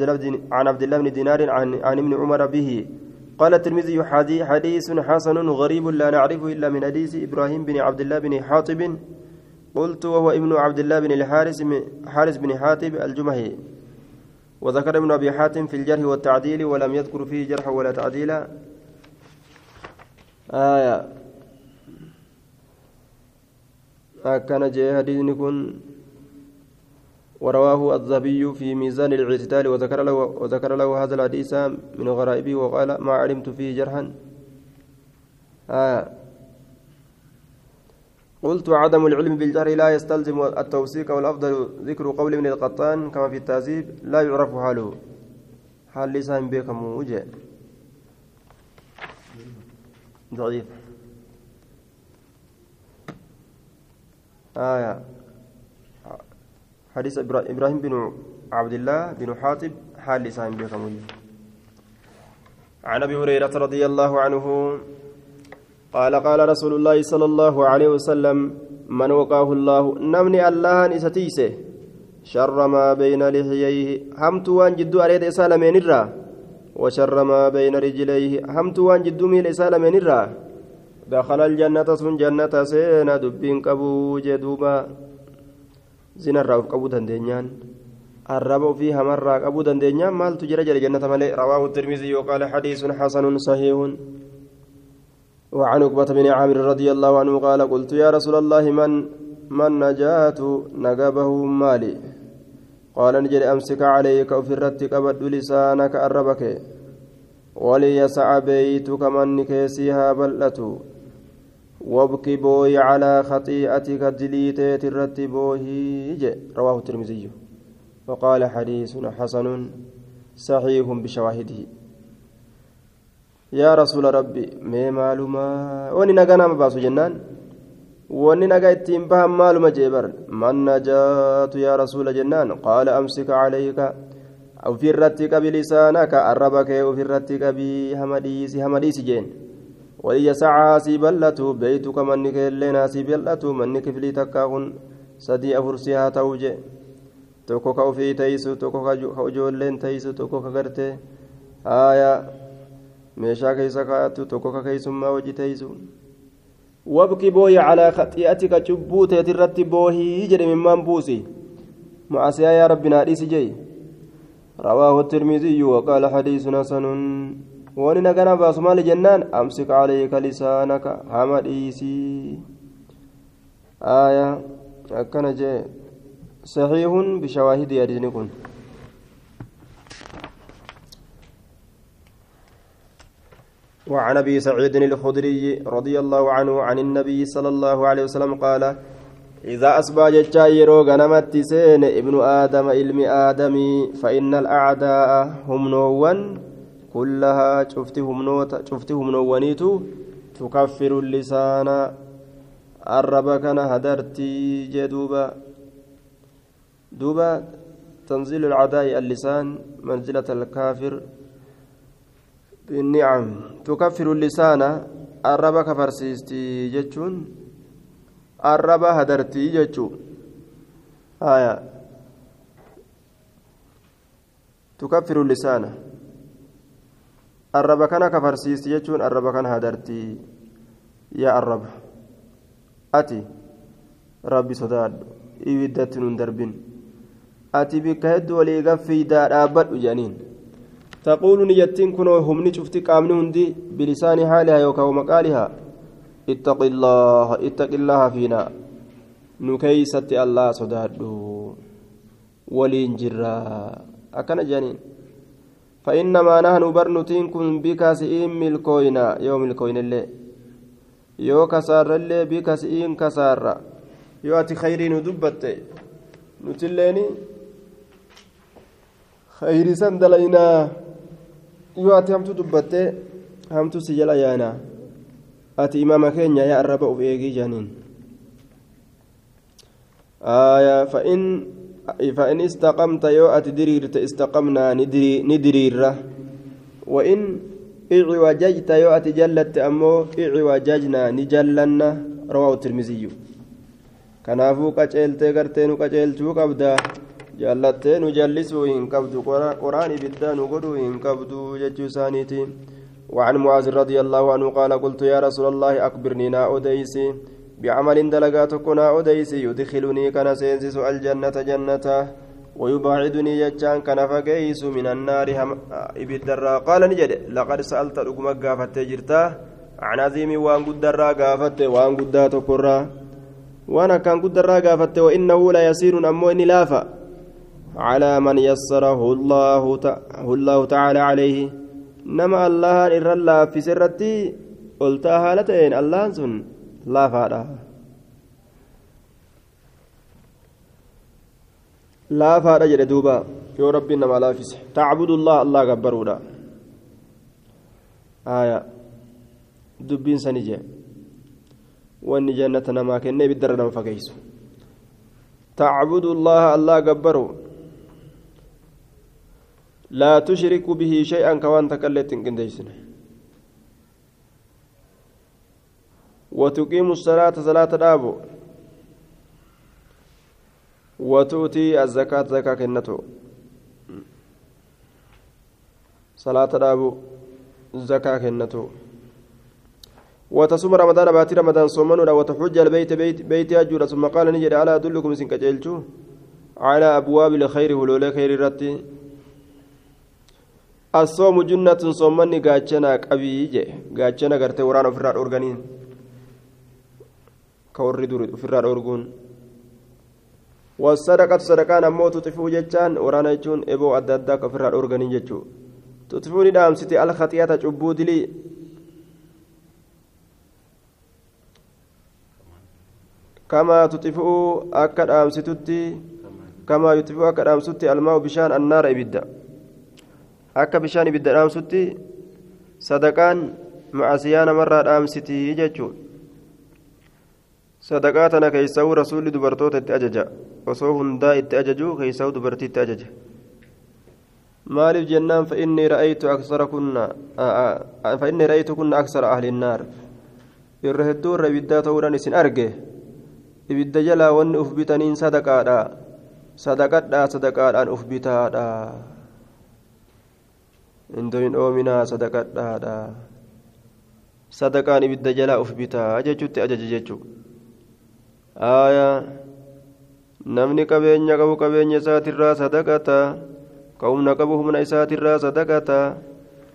عن 0.52 0.64
عبد 0.68 0.82
الله 0.82 0.98
بن 0.98 1.12
دينار 1.12 1.50
عن 1.50 1.74
عن 1.74 1.98
ابن 1.98 2.12
عمر 2.14 2.46
به. 2.46 2.86
قال 3.38 3.54
الترمذي 3.54 4.04
حديث 4.50 4.86
حسن 5.08 5.36
غريب 5.60 5.86
لا 5.88 6.10
نعرفه 6.10 6.46
إلا 6.52 6.68
من 6.68 6.84
حديث 6.84 7.12
إبراهيم 7.26 7.64
بن 7.64 7.76
عبد 7.80 8.00
الله 8.00 8.18
بن 8.18 8.42
حاتب 8.42 8.80
قلت 9.74 10.04
وهو 10.04 10.30
ابن 10.30 10.52
عبد 10.52 10.78
الله 10.78 10.98
بن 11.00 11.12
الحارث 11.12 11.58
حارث 12.06 12.36
بن 12.36 12.50
حاتب 12.58 12.92
الجمهي. 12.96 13.56
وذكر 14.62 14.96
ابن 14.96 15.10
أبي 15.10 15.32
حاتم 15.32 15.66
في 15.66 15.76
الجرح 15.76 16.04
والتعديل 16.04 16.64
ولم 16.64 16.94
يذكر 16.94 17.24
فيه 17.24 17.48
جرحا 17.48 17.70
ولا 17.70 17.92
تعديلا. 17.92 18.48
آية. 20.54 20.96
أكن 24.24 24.70
جاء 24.70 24.96
حديث 24.96 25.18
كن. 25.34 25.56
ورواه 27.42 27.96
الذهبي 27.96 28.54
في 28.54 28.74
ميزان 28.74 29.12
الاعتدال 29.12 29.66
وذكر 29.66 30.02
له 30.02 30.14
وذكر 30.14 30.70
له 30.76 30.88
هذا 31.02 31.14
الحديث 31.14 31.54
من 31.98 32.08
غرائبه 32.08 32.54
وقال 32.54 32.88
ما 33.02 33.12
علمت 33.12 33.48
فيه 33.50 33.76
جرحا. 33.76 34.14
آه 35.70 36.21
قلت 38.42 38.68
عدم 38.68 39.06
العلم 39.06 39.36
بالجرح 39.36 39.72
لا 39.72 39.94
يستلزم 39.94 40.42
التوثيق 40.42 41.10
والأفضل 41.10 41.52
ذكر 41.86 42.10
قول 42.10 42.34
ابن 42.34 42.46
القطان 42.46 43.10
كما 43.10 43.28
في 43.28 43.36
التهذيب 43.36 43.86
لا 44.02 44.22
يعرف 44.22 44.50
حاله. 44.54 44.94
حال 45.94 46.12
لسان 46.12 46.50
بكم 46.50 46.84
وجه. 46.84 47.26
ضعيف. 50.34 50.64
آية. 54.56 54.94
حديث 56.96 57.18
إبراهيم 57.18 57.78
بن 57.78 58.12
عبد 58.52 58.72
الله 58.72 59.12
بن 59.12 59.34
حاتب 59.34 59.72
حال 59.98 60.22
لسان 60.22 60.50
بكم 60.50 60.82
عن 62.84 63.02
أبي 63.02 63.16
هريرة 63.16 63.54
رضي 63.58 63.86
الله 63.86 64.20
عنه 64.20 64.44
قال 65.92 66.14
قال 66.14 66.48
رسول 66.48 66.72
الله 66.74 67.02
صلى 67.02 67.24
الله 67.24 67.54
عليه 67.68 67.88
وسلم 67.88 68.36
من 68.88 69.10
وقاه 69.10 69.48
الله 69.52 69.84
نمني 70.00 70.40
الله 70.48 70.86
نستيسه. 70.86 71.50
شر 72.24 72.58
ما 72.66 72.94
بين 72.94 73.22
لحييه 73.28 74.14
همت 74.14 74.48
وان 74.48 74.72
جدو 74.78 75.00
أريد 75.04 75.24
إسالمين 75.24 75.76
الرّ 75.82 75.92
وشر 76.76 77.16
ما 77.24 77.48
بين 77.48 77.74
رجليه 77.76 78.46
همت 78.46 78.78
وان 78.78 79.02
جدو 79.02 79.26
ميل 79.26 79.46
إسالمين 79.46 79.94
الرّ 80.00 80.10
دخل 81.12 81.40
الجنة 81.40 81.88
سن 81.94 82.16
جنة 82.16 82.54
سينا 82.64 83.16
دبين 83.16 83.60
قبو 83.66 84.18
جدوبا. 84.18 84.76
زنا 86.16 86.40
الرّ 86.40 86.60
قبو 86.72 86.86
دندنيان. 86.88 87.46
الرب 88.30 88.64
فيها 88.78 89.02
مرة 89.02 89.34
قبو 89.44 89.60
دندنيان. 89.62 90.12
مال 90.14 90.38
تجرى 90.38 90.62
جنة 90.64 91.02
ملئ. 91.12 91.34
رواه 91.34 91.66
الترمذي 91.66 92.14
وقال 92.14 92.44
حديث 92.44 92.80
حسن 92.84 93.24
صحيح. 93.38 93.76
وعن 95.52 95.82
عقبة 95.82 96.04
بن 96.04 96.26
عامر 96.26 96.56
رضي 96.56 96.92
الله 96.92 97.18
عنه 97.18 97.38
قال 97.38 97.60
قلت 97.70 97.92
يا 97.92 98.10
رسول 98.10 98.34
الله 98.34 98.70
من 98.70 98.90
من 99.50 99.78
نجاة 99.78 100.40
نقبه 100.74 101.28
مالي؟ 101.44 101.96
قال 102.96 103.14
نجري 103.22 103.44
أمسك 103.44 103.82
عليك 103.82 104.32
وفي 104.32 104.52
الرتك 104.52 104.92
أبد 104.92 105.22
لسانك 105.22 105.94
أربك. 105.96 106.42
وليسع 107.56 108.38
بيتك 108.38 109.02
من 109.02 109.44
كيسيها 109.44 110.12
بلته 110.12 110.78
وابكي 111.80 112.36
بوي 112.36 112.78
على 112.78 113.22
خطيئتك 113.22 114.02
دليتيت 114.20 114.84
الرت 114.84 115.20
بوهي 115.20 116.38
رواه 116.56 116.78
الترمذي. 116.78 117.30
وقال 118.08 118.44
حديث 118.44 118.96
حسن 119.18 119.70
صحيح 120.36 120.86
بشواهده. 121.04 121.60
Yaa 123.60 123.74
rasuula 123.76 124.10
rabbi 124.18 124.44
mee 124.70 124.90
maalumaa 124.90 125.92
wani 125.98 126.12
nagaa 126.18 126.36
nama 126.40 126.54
baasu 126.54 126.80
jennaan. 126.80 127.14
Wanni 128.24 128.46
nagaa 128.46 128.72
ittiin 128.76 129.04
bahan 129.08 129.30
maaluma 129.40 129.70
jee 129.76 129.90
bar 129.90 130.06
man 130.28 130.56
najaatu 130.68 131.58
yaa 131.64 131.76
rasuula 131.82 132.12
jennaan? 132.12 132.50
Qaala 132.64 132.96
amsika 132.96 133.32
calayka 133.40 133.94
ofirratti 134.70 135.28
qabi 135.32 135.50
lisaanaka 135.56 136.24
arraba 136.30 136.64
kee 136.64 136.82
ofirratti 136.90 137.38
qabii 137.44 137.94
hamadhiisi 138.00 138.60
hamadhiisi 138.64 139.02
jeen. 139.08 139.26
Waliyya 140.02 140.34
sacaasii 140.34 140.98
bal'atu 140.98 141.54
beeytuka 141.54 142.04
manni 142.04 142.32
keellee 142.36 142.72
naasii 142.76 143.04
bal'atu 143.08 143.54
manni 143.54 143.80
kiflii 143.86 144.12
takkaa 144.12 144.46
kun 144.52 144.64
sadii 145.26 145.54
afur 145.54 145.78
si 145.78 145.92
haa 145.98 146.10
ta'u 146.10 146.36
je 146.42 146.52
tokko 147.46 147.74
ka 147.74 147.82
ofii 147.90 148.14
teeysu 148.20 148.56
tokko 148.56 148.80
ka 148.86 148.92
ijoolleen 149.28 149.78
teeysu 149.78 150.12
tokko 150.18 150.40
ka 150.44 150.50
gartee 150.56 150.92
haayaa 151.64 152.16
meeshaa 153.16 153.54
keessa 153.54 153.84
kaa'attu 153.84 154.26
tokko 154.26 154.52
ka 154.52 154.62
keeysummaa 154.68 155.10
hojii 155.16 155.32
teeysu 155.40 155.68
wabki 156.86 157.30
booyi 157.30 157.56
calaa 157.56 157.90
khaxi'atika 157.98 158.60
cubbuu 158.68 159.06
teetirratti 159.06 159.64
boohii 159.64 160.28
jedhe 160.30 160.46
mimmaan 160.46 160.86
buusi 160.86 161.18
macasiyaa 162.08 162.56
yaa 162.60 162.72
rabbi 162.74 162.88
naa 162.94 163.04
dhiisi 163.10 163.26
jee 163.34 163.50
رواه 164.60 165.00
الترمذي 165.00 165.62
وقال 165.62 166.06
حديث 166.06 166.48
حسن 166.48 166.84
وان 167.76 168.02
نغنا 168.02 168.34
باس 168.34 168.58
مال 168.58 168.84
جنان 168.84 169.22
امسك 169.34 169.70
عليك 169.70 170.14
لسانك 170.14 170.84
حمديسي 171.10 172.38
آية 173.82 174.28
أكن 174.92 175.34
جاء 175.34 175.66
صحيح 176.44 176.90
بشواهد 177.22 177.72
يدينكم 177.72 178.28
وعن 183.90 184.16
أبي 184.16 184.40
سعيد 184.40 184.76
الخدري 184.76 185.66
رضي 185.66 185.98
الله 185.98 186.32
عنه 186.32 186.62
عن 186.62 186.78
النبي 186.78 187.24
صلى 187.24 187.48
الله 187.48 187.88
عليه 187.88 188.02
وسلم 188.04 188.34
قال 188.34 188.76
إذا 189.44 189.78
أصبح 189.78 190.06
يرو 190.36 190.82
غنمت 190.82 191.36
سين 191.36 191.84
ابن 191.84 192.14
آدم 192.20 192.68
علم 192.68 193.00
آدمي 193.00 193.92
فإن 194.02 194.34
الأعداء 194.34 195.10
هم 195.48 195.68
نوون 195.68 196.18
كلها 196.94 197.68
شفتهم 197.68 198.22
نوت 198.22 198.68
شفتهم 198.70 199.10
نوونيتو 199.10 199.80
تكفر 200.38 200.92
اللسان. 200.98 201.68
الربكن 202.98 203.58
هدرتي 203.58 204.66
جدوبا. 204.74 205.24
دوبا 206.92 207.30
تنزيل 208.08 208.44
العداء 208.44 208.98
اللسان 208.98 209.46
منزلة 209.82 210.28
الكافر. 210.28 210.92
بالنعم 212.67 213.25
تكفر 213.65 214.07
اللسان 214.11 214.61
الرب 215.25 215.57
كفرسيستي 215.67 216.69
جتشون 216.73 217.13
الرب 218.45 218.83
هدرتي 218.97 219.43
جتشو 219.55 219.85
آية 221.23 221.53
تكفر 224.79 225.17
اللسان 225.21 225.63
الرب 227.55 227.81
كان 227.91 228.03
كفرسيستي 228.07 228.69
جتشون 228.73 229.01
الرب 229.01 229.33
كان 229.33 229.45
هدرتي 229.45 230.01
يا 231.21 231.39
الرب 231.39 231.63
أتي 232.95 233.21
ربي 234.25 234.53
صداد 234.53 234.93
إيدت 235.47 235.97
نندربين 235.97 236.51
أتي 237.55 237.79
بك 237.79 238.05
هد 238.05 238.31
ولي 238.31 238.59
غفي 238.65 239.03
دار 239.03 239.31
أبد 239.43 239.73
جنين 239.83 240.13
تقول 241.04 241.46
نيتين 241.46 241.92
كنو 241.92 242.16
هم 242.16 242.46
نشفتي 242.46 242.80
قامني 242.80 243.12
هندي 243.12 243.54
بلسان 243.74 244.18
حالها 244.30 244.58
يوكا 244.58 244.82
ومقالها. 244.82 245.44
اتق 246.28 246.60
الله 246.62 247.28
اتق 247.46 247.72
الله 247.74 248.08
فينا. 248.14 248.42
نكيست 249.40 250.12
الله 250.12 250.46
صدادو 250.52 251.54
ولين 252.48 252.96
جرا. 252.96 253.38
أكن 254.14 254.38
جانين. 254.46 254.76
فإنما 255.84 256.40
نحن 256.40 256.62
برنتين 256.72 257.28
كن 257.34 257.58
بك 257.62 257.92
سئين 257.92 258.30
ملكوينا. 258.30 259.18
يوم 259.26 259.42
الكوين 259.44 259.76
اللي. 259.82 260.02
يو 261.18 261.46
كسار 261.46 261.96
اللي 261.96 262.24
بك 262.30 262.54
سئين 262.54 262.94
كسار. 262.94 263.60
يو 264.24 264.38
أتي 264.40 264.54
خيرين 264.54 265.02
دبت. 265.02 265.42
نتليني. 266.46 267.06
خير 269.42 269.66
سندلينا 271.76 271.92
يو 271.92 271.98
أتي 271.98 272.14
همتو 272.14 272.32
دبت 272.32 272.94
همتو 273.50 273.78
سجل 273.80 274.10
أيانا 274.10 274.56
أتي 275.58 275.82
إمام 275.82 276.08
كينيا 276.08 276.44
يا 276.44 276.60
الرب 276.60 276.84
أبيجي 276.84 277.30
جانين 277.30 277.66
آية 280.22 280.84
فإن 280.84 281.20
فإن 282.16 282.40
استقمت 282.40 283.04
يو 283.04 283.26
أتدريرت 283.26 283.96
استقمنا 283.96 284.74
ندري 284.74 285.22
ندريرة 285.22 285.92
وإن 286.86 287.20
إعوججت 287.92 288.70
يو 288.70 288.90
أتجلت 288.90 289.58
أمو 289.58 290.06
إعوججنا 290.18 291.10
نجلنا 291.10 291.88
رواه 292.30 292.54
الترمذي 292.54 293.08
qaceeltee 294.76 295.32
gartee 295.34 295.66
nu 295.66 295.74
qaceelchuu 295.76 296.34
qabda 296.34 296.76
jaallattee 297.38 297.98
nu 297.98 298.10
jallisuu 298.10 298.64
hin 298.64 298.88
qabdu. 298.88 299.22
Qoraan 299.22 299.92
ibiddaa 299.92 300.34
nu 300.34 300.48
godhuu 300.48 300.74
hin 300.74 301.00
qabdu 301.00 301.58
jechuu 301.64 301.86
isaaniiti. 301.86 302.46
وعن 303.12 303.36
معاذ 303.36 303.66
رضي 303.70 304.00
الله 304.00 304.32
عنه 304.32 304.46
قال 304.50 304.72
قلت 304.72 305.02
يا 305.02 305.20
رسول 305.20 305.46
الله 305.52 305.86
أخبرني 305.86 306.28
نا 306.28 306.56
أديسي 306.56 307.14
بعمل 307.60 308.10
دلقاتك 308.10 308.68
نا 308.68 308.98
أديسي 308.98 309.44
يدخلني 309.44 310.10
كان 310.10 310.34
سينسس 310.34 310.76
الجنة 310.76 311.36
جنة 311.48 311.86
ويباعدني 312.56 313.32
يجان 313.40 313.80
كان 313.86 314.00
فقيس 314.08 314.64
من 314.64 314.86
النار 314.86 315.28
إبدرا 316.02 316.54
قال 316.58 316.82
نجد 316.90 317.12
لقد 317.36 317.60
سألت 317.60 317.98
رقمك 317.98 318.46
قافت 318.46 318.78
جرتا 318.78 319.22
عن 319.88 319.98
عظيم 320.00 320.30
وان 320.44 320.60
قدرا 320.64 321.08
قافت 321.20 321.60
وان 321.74 321.92
قدا 321.96 322.24
تقرا 322.34 322.76
وأنا 323.68 323.96
كان 324.04 324.16
قدرا 324.24 324.56
قافت 324.66 324.96
وإنه 324.98 325.40
لا 325.52 325.62
يسير 325.68 325.94
أمو 326.08 326.30
إني 326.30 326.44
لافا 326.44 327.01
على 327.76 328.20
من 328.20 328.38
يسره 328.38 329.12
الله, 329.12 329.80
الله 330.34 330.64
تعالى 330.64 330.98
عليه 330.98 331.62
nama 332.04 332.46
allahan 332.50 332.90
irra 332.98 333.14
laaffise 333.14 333.70
irratti 333.74 334.12
oltaa 334.84 335.18
haala 335.24 335.46
ta'een 335.46 335.72
allahan 335.80 336.10
sun 336.18 336.32
laafaadha 336.94 337.40
laafaadha 342.10 342.70
jedhe 342.72 342.86
duuba 342.92 343.16
yoo 343.58 343.70
rabbiin 343.78 344.00
nama 344.02 344.18
laaffise 344.24 344.56
tacbudullah 344.78 345.36
allah 345.46 345.62
gabbaruudha 345.70 346.16
aya 348.38 348.58
dubbiin 349.88 350.18
sani 350.24 350.42
jee 350.48 350.60
wanni 352.10 352.34
jannata 352.40 352.74
namaa 352.74 353.02
kenne 353.04 353.22
ibiddarra 353.30 353.56
nama 353.56 353.70
fageeysu 353.78 354.12
tacbudullaha 355.62 356.48
allah 356.58 356.76
gabbaru 356.90 357.24
لا 359.92 360.18
تشرك 360.18 360.66
به 360.70 361.02
شيئا 361.02 361.34
كوان 361.34 361.68
تكلت 361.68 362.14
كنديسن 362.14 362.68
وتقيم 366.32 366.88
الصلاة 366.92 367.36
صلاة 367.48 367.72
دابو. 367.76 368.12
وتؤتي 371.00 371.82
الزكاة 371.82 372.26
زكاة 372.34 372.54
كنتو. 372.54 372.98
صلاة 376.16 376.52
دابو 376.64 376.88
زكاة 377.74 378.18
كنتو. 378.18 378.64
وتصوم 380.30 380.74
رمضان 380.74 381.12
باتي 381.12 381.34
رمضان 381.34 381.68
صومنا 381.68 382.12
وتحج 382.12 382.58
البيت 382.58 382.92
بيت 382.92 383.22
بيت 383.22 383.52
أجور 383.52 383.86
ثم 383.86 384.06
قال 384.06 384.26
نجد 384.32 384.52
على 384.52 384.74
أدلكم 384.74 385.14
سنكجلتو 385.14 385.82
على 386.56 386.84
أبواب 386.96 387.34
الخير 387.34 387.76
ولولا 387.76 388.10
خير 388.10 388.40
رتي 388.40 388.84
الصوم 391.00 391.42
جنة 391.42 391.82
صومني 392.00 392.38
غاچنا 392.46 392.90
قبي 392.96 393.46
جه 393.52 393.64
غاچنا 393.98 394.36
غرتي 394.36 394.62
وران 394.62 394.86
ofirraa 394.90 395.14
dhorganiin 395.16 395.58
ka 397.72 397.80
warri 397.86 398.06
duri 398.06 398.26
ofirraa 398.36 399.22
والصدقة 400.78 401.38
صدقان 401.38 401.84
أمو 401.84 402.08
تطفو 402.08 402.48
جتان 402.48 402.98
ورانا 402.98 403.34
جون 403.34 403.60
إبو 403.68 403.96
أدى 403.96 404.14
أدى 404.14 404.36
كفر 404.36 404.68
الأورغانين 404.68 405.10
جتو 405.10 405.38
تطفوني 406.10 406.50
دام 406.50 406.74
ستي 406.74 407.02
الخطيئة 407.02 407.60
عبود 407.64 408.00
لي 408.00 408.18
كما 413.50 413.86
تطفو 413.86 414.30
أكد 414.72 415.10
أم 415.10 415.30
ستتي 415.30 416.00
كما 416.68 416.94
يطفو 416.94 417.28
أكد 417.28 417.48
أم 417.48 417.60
ستي 417.60 417.92
الماء 417.92 418.18
بشان 418.18 418.52
النار 418.52 418.90
إبدا 418.90 419.41
akka 420.54 420.80
bishaan 420.80 421.08
ibidda 421.08 421.32
dhaamsutti 421.36 421.82
sadaqaan 422.88 423.38
macasiyaa 423.92 424.44
namarraa 424.48 424.82
dhaamsitii 424.88 425.54
jechuun 425.60 425.94
sadaqaa 427.88 428.28
tana 428.30 428.50
keessaa'uu 428.54 428.94
rasuulli 429.00 429.32
dubartoota 429.32 429.78
itti 429.82 429.92
ajaja 429.98 430.24
osoo 430.66 430.92
hundaa 430.98 431.34
itti 431.40 431.56
ajaju 431.56 431.96
keessaa'uu 432.00 432.34
dubartii 432.36 432.68
itti 432.70 432.80
ajaja 432.84 433.08
maaliif 434.76 435.08
jennaan 435.10 435.46
fa'inni 435.50 435.88
ra'aytu 435.94 436.30
aksara 436.34 436.66
kunna 436.72 437.08
fa'inni 438.20 438.46
ra'aytu 438.52 438.76
kunna 438.76 438.96
aksara 439.02 439.32
ahli 439.34 439.50
naar 439.62 439.80
irra 440.82 441.04
hedduu 441.10 441.34
irra 441.38 441.48
ibiddaa 441.54 441.82
ta'uudhaan 441.86 442.14
isin 442.20 442.34
arge 442.42 442.68
ibidda 443.72 444.04
jalaa 444.08 444.32
wanni 444.36 444.58
uf 444.62 444.70
bitaniin 444.78 445.16
sadaqaadha 445.22 445.78
sadaqadhaa 446.66 447.26
sadaqaadhaan 447.34 447.88
uf 447.88 448.04
bitaadha 448.12 448.66
indoyin 451.20 451.54
oominaa 451.56 452.04
sadaqadhaadha 452.10 452.96
sadaqaan 454.60 455.02
ibidda 455.06 455.30
jalaa 455.38 455.60
uf 455.62 455.72
bitaa 455.76 456.22
jechuutti 456.26 456.60
ajaja 456.64 456.86
jechuu 456.92 457.20
aayaa 458.56 459.24
namni 460.56 460.84
qabeenya 460.90 461.34
qabu 461.40 461.54
qabeenya 461.62 461.98
isaatirraa 462.02 462.54
sadaqata 462.62 463.18
ka 464.00 464.06
humna 464.12 464.32
qabu 464.40 464.54
humna 464.60 464.80
isaatirraa 464.86 465.38
sadaqata 465.44 465.98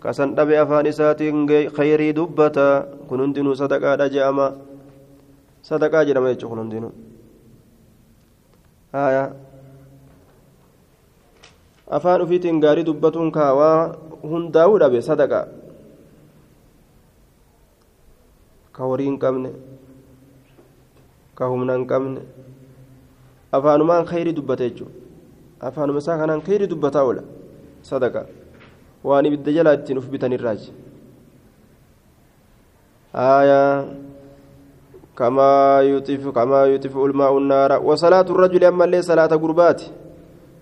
kasan 0.04 0.34
dhabe 0.38 0.56
afaan 0.64 0.86
isaatiin 0.94 1.46
khayrii 1.78 2.14
dubbata 2.18 2.68
kun 3.10 3.20
hundinuu 3.24 3.56
sadaqaadha 3.62 4.06
je'ama 4.16 4.48
sadaqaa 5.70 6.06
jedhama 6.08 6.32
jechuu 6.34 6.50
kun 6.54 6.60
hundinuu 6.66 6.94
aayaa 8.94 9.28
afaan 11.90 12.22
ufiitiin 12.22 12.60
gaarii 12.60 12.86
dubbatuun 12.90 13.32
kaawaa 13.32 13.96
hundaa'uu 14.32 14.80
dhabe 14.84 15.02
sadaqa 15.02 15.40
ka 18.72 18.84
horii 18.90 19.10
hin 19.10 19.20
qabne 19.24 19.52
ka 21.42 21.50
humna 21.54 21.78
hin 21.78 21.86
qabne 21.92 22.22
afaanumaan 23.60 24.10
khayrii 24.12 24.36
dubbata 24.40 24.70
jechuudha 24.70 25.70
afaanuma 25.70 26.04
isaa 26.04 26.18
kanaan 26.24 26.44
khayrii 26.50 26.72
dubbataa 26.74 27.06
oola 27.12 27.24
sadaqa 27.92 28.26
waan 29.12 29.30
ibidda 29.32 29.56
jalaa 29.60 29.78
ittiin 29.80 30.04
uf 30.04 30.12
bitanirraaji 30.18 30.70
كما 35.18 35.82
يطف 35.82 36.28
كما 36.30 36.66
يطفئ 36.66 37.06
الماء 37.06 37.38
النار 37.38 37.72
وصلاة 37.82 38.28
الرجل 38.30 38.64
أما 38.64 38.86
اللي 38.86 39.02
صلاة 39.02 39.34
قربات 39.42 39.82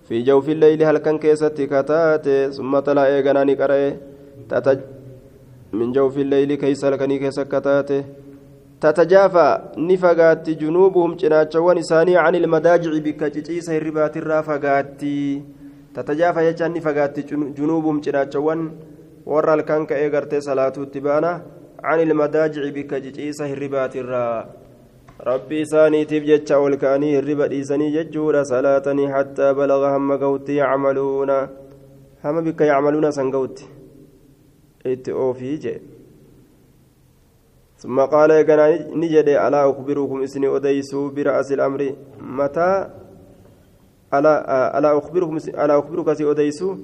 في 0.08 0.22
جوف 0.22 0.48
الليل 0.48 0.82
هل 0.82 0.98
كان 0.98 1.18
كيستي 1.18 1.66
كتات 1.66 2.26
ثم 2.56 2.78
تلا 2.78 3.06
إيغناني 3.06 3.54
قرأ 3.54 3.96
تتج 4.48 4.80
من 5.72 5.92
جوف 5.92 6.18
الليل 6.18 6.54
كيس 6.54 6.84
هلكني 6.84 7.18
كيس 7.18 7.40
كتات 7.40 7.90
تتجافى 8.80 9.48
نفقات 9.78 10.50
جنوبهم 10.50 11.14
جناتشوان 11.14 11.78
إساني 11.78 12.16
عن 12.16 12.34
المداجع 12.34 12.90
بكتشيس 13.04 13.70
الربات 13.70 14.16
الرافقات 14.16 15.00
تتجافى 15.94 16.40
يجان 16.48 16.72
نفقات 16.72 17.20
جنوبهم 17.58 18.00
جناتشوان 18.00 18.60
ورى 19.26 19.54
الكان 19.54 19.86
كأيغرتي 19.86 20.40
صلاة 20.40 20.72
التبانة 20.78 21.42
عن 21.84 22.00
المداجع 22.00 22.62
بكتشيس 22.76 23.40
الربات 23.40 23.96
الرافقات 23.96 24.65
rabbii 25.26 25.60
isaaniitiif 25.66 26.24
jecha 26.26 26.58
ol 26.64 26.76
ka'anii 26.82 27.14
hirriba 27.16 27.48
dhiisanii 27.52 27.90
jechuudha 27.94 28.44
salaatanii 28.44 29.06
hattaa 29.14 29.54
balaga 29.58 29.88
hamma 29.94 30.18
ga'utti 30.22 30.58
yacmaluuna 30.58 31.38
hama 32.22 32.42
bikka 32.42 32.68
yacmaluuna 32.68 33.10
san 33.12 33.30
ga'utti 33.34 33.66
itti 34.94 35.12
oofii 35.26 35.58
jee 35.66 35.78
ثم 37.76 38.00
قال 38.00 38.30
يقنا 38.30 38.66
نجد 38.96 39.28
ألا 39.28 39.70
أخبركم 39.70 40.22
إسني 40.22 40.48
أديسوا 40.56 41.10
برأس 41.10 41.52
الأمر 41.52 41.80
متى 42.20 42.88
ألا 44.14 44.34
ألا 44.78 44.98
أخبركم 44.98 45.36
ألا 45.36 45.78
أخبرك 45.78 46.12
سي 46.12 46.30
أديسوا 46.30 46.74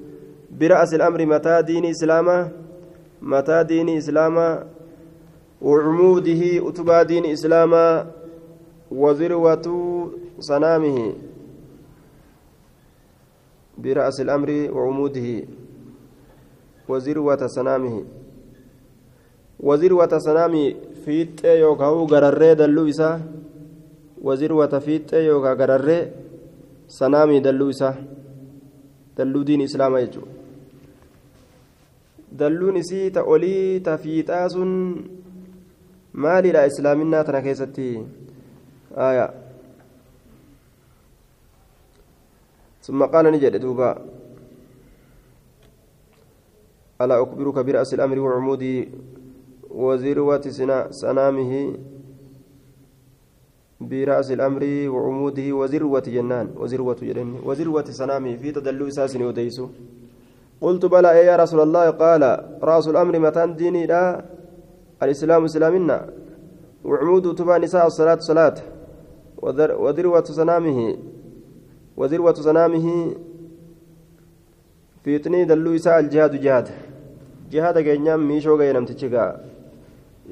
برأس 0.59 0.93
الأمر 0.93 1.25
متى 1.25 1.61
دين 1.61 1.85
إسلاما 1.85 2.49
متى 3.21 3.63
دين 3.63 3.89
إسلاما 3.89 4.67
وعموده 5.61 6.41
أتبا 6.69 7.03
دين 7.03 7.25
إسلاما 7.25 8.05
وذروة 8.93 9.67
صنامه 10.39 10.97
برأس 13.77 14.17
الأمر 14.21 14.49
وعموده 14.75 15.29
وذروة 16.89 17.41
صنامه. 17.47 17.95
وذروة 19.59 20.13
صنامه 20.17 20.65
فيت 21.05 21.43
يوكاو 21.45 22.05
غرري 22.05 22.55
دلو 22.55 22.89
إسا. 22.89 23.21
وذروة 24.21 24.73
فيت 24.79 25.13
يوكا 25.13 25.53
غرري 25.53 25.99
صنامي 26.87 27.39
دلو 27.39 27.69
إسا. 27.69 27.91
دلو 29.17 29.41
دين 29.41 29.61
إسلام 29.61 29.97
يجو 29.97 30.21
dalluun 32.33 32.77
isii 32.81 33.11
ta 33.13 33.21
olii 33.33 33.79
ta 33.85 33.93
fiixaa 34.03 34.49
sun 34.49 34.71
maalidha 36.23 36.65
islaaminaa 36.65 37.23
tana 37.27 37.41
keessatti 37.45 37.85
aya 38.97 39.33
ثم 42.83 42.99
قال 42.99 43.31
نجد 43.31 43.55
دوبا 43.63 43.95
ألا 47.01 47.23
أخبرك 47.23 47.57
برأس 47.63 47.93
الأمر 47.93 48.19
وعموده 48.19 48.87
وذروة 49.71 50.45
سنامه 50.91 51.53
برأس 53.81 54.31
الأمر 54.31 54.63
وعموده 54.91 55.47
وذروة 55.53 56.03
جنان 56.07 56.47
وذروة 56.59 56.99
جنان 57.01 57.39
وذروة 57.47 57.87
سنامه 57.87 58.35
في 58.35 58.51
تدلو 58.51 58.87
إساس 58.87 59.15
وديسو 59.15 59.67
قلت 60.61 60.83
بلى 60.85 61.07
يا 61.23 61.35
رسول 61.35 61.59
الله؟ 61.63 61.89
قال 61.89 62.23
رأس 62.63 62.87
الأمر 62.87 63.19
متان 63.19 63.55
ديني 63.55 63.87
لا 63.87 64.25
الإسلام 65.03 65.43
إسلامنا 65.43 65.97
وعمود 66.83 67.35
تبا 67.35 67.57
نساء 67.63 67.87
الصلاة 67.87 68.19
صلاة. 68.19 68.72
وذروة 69.83 70.23
سنامه 70.39 70.79
وذروة 71.97 72.33
سنامه 72.33 72.87
في 75.03 75.19
تني 75.23 75.45
دلو 75.45 75.75
إساء 75.75 75.99
الجهاد 75.99 76.33
جهاد. 76.41 76.67
جهاد 77.51 77.77
كينيام 77.79 78.27
ميشو 78.27 78.55
غينم 78.59 78.85
تشيكا. 78.85 79.25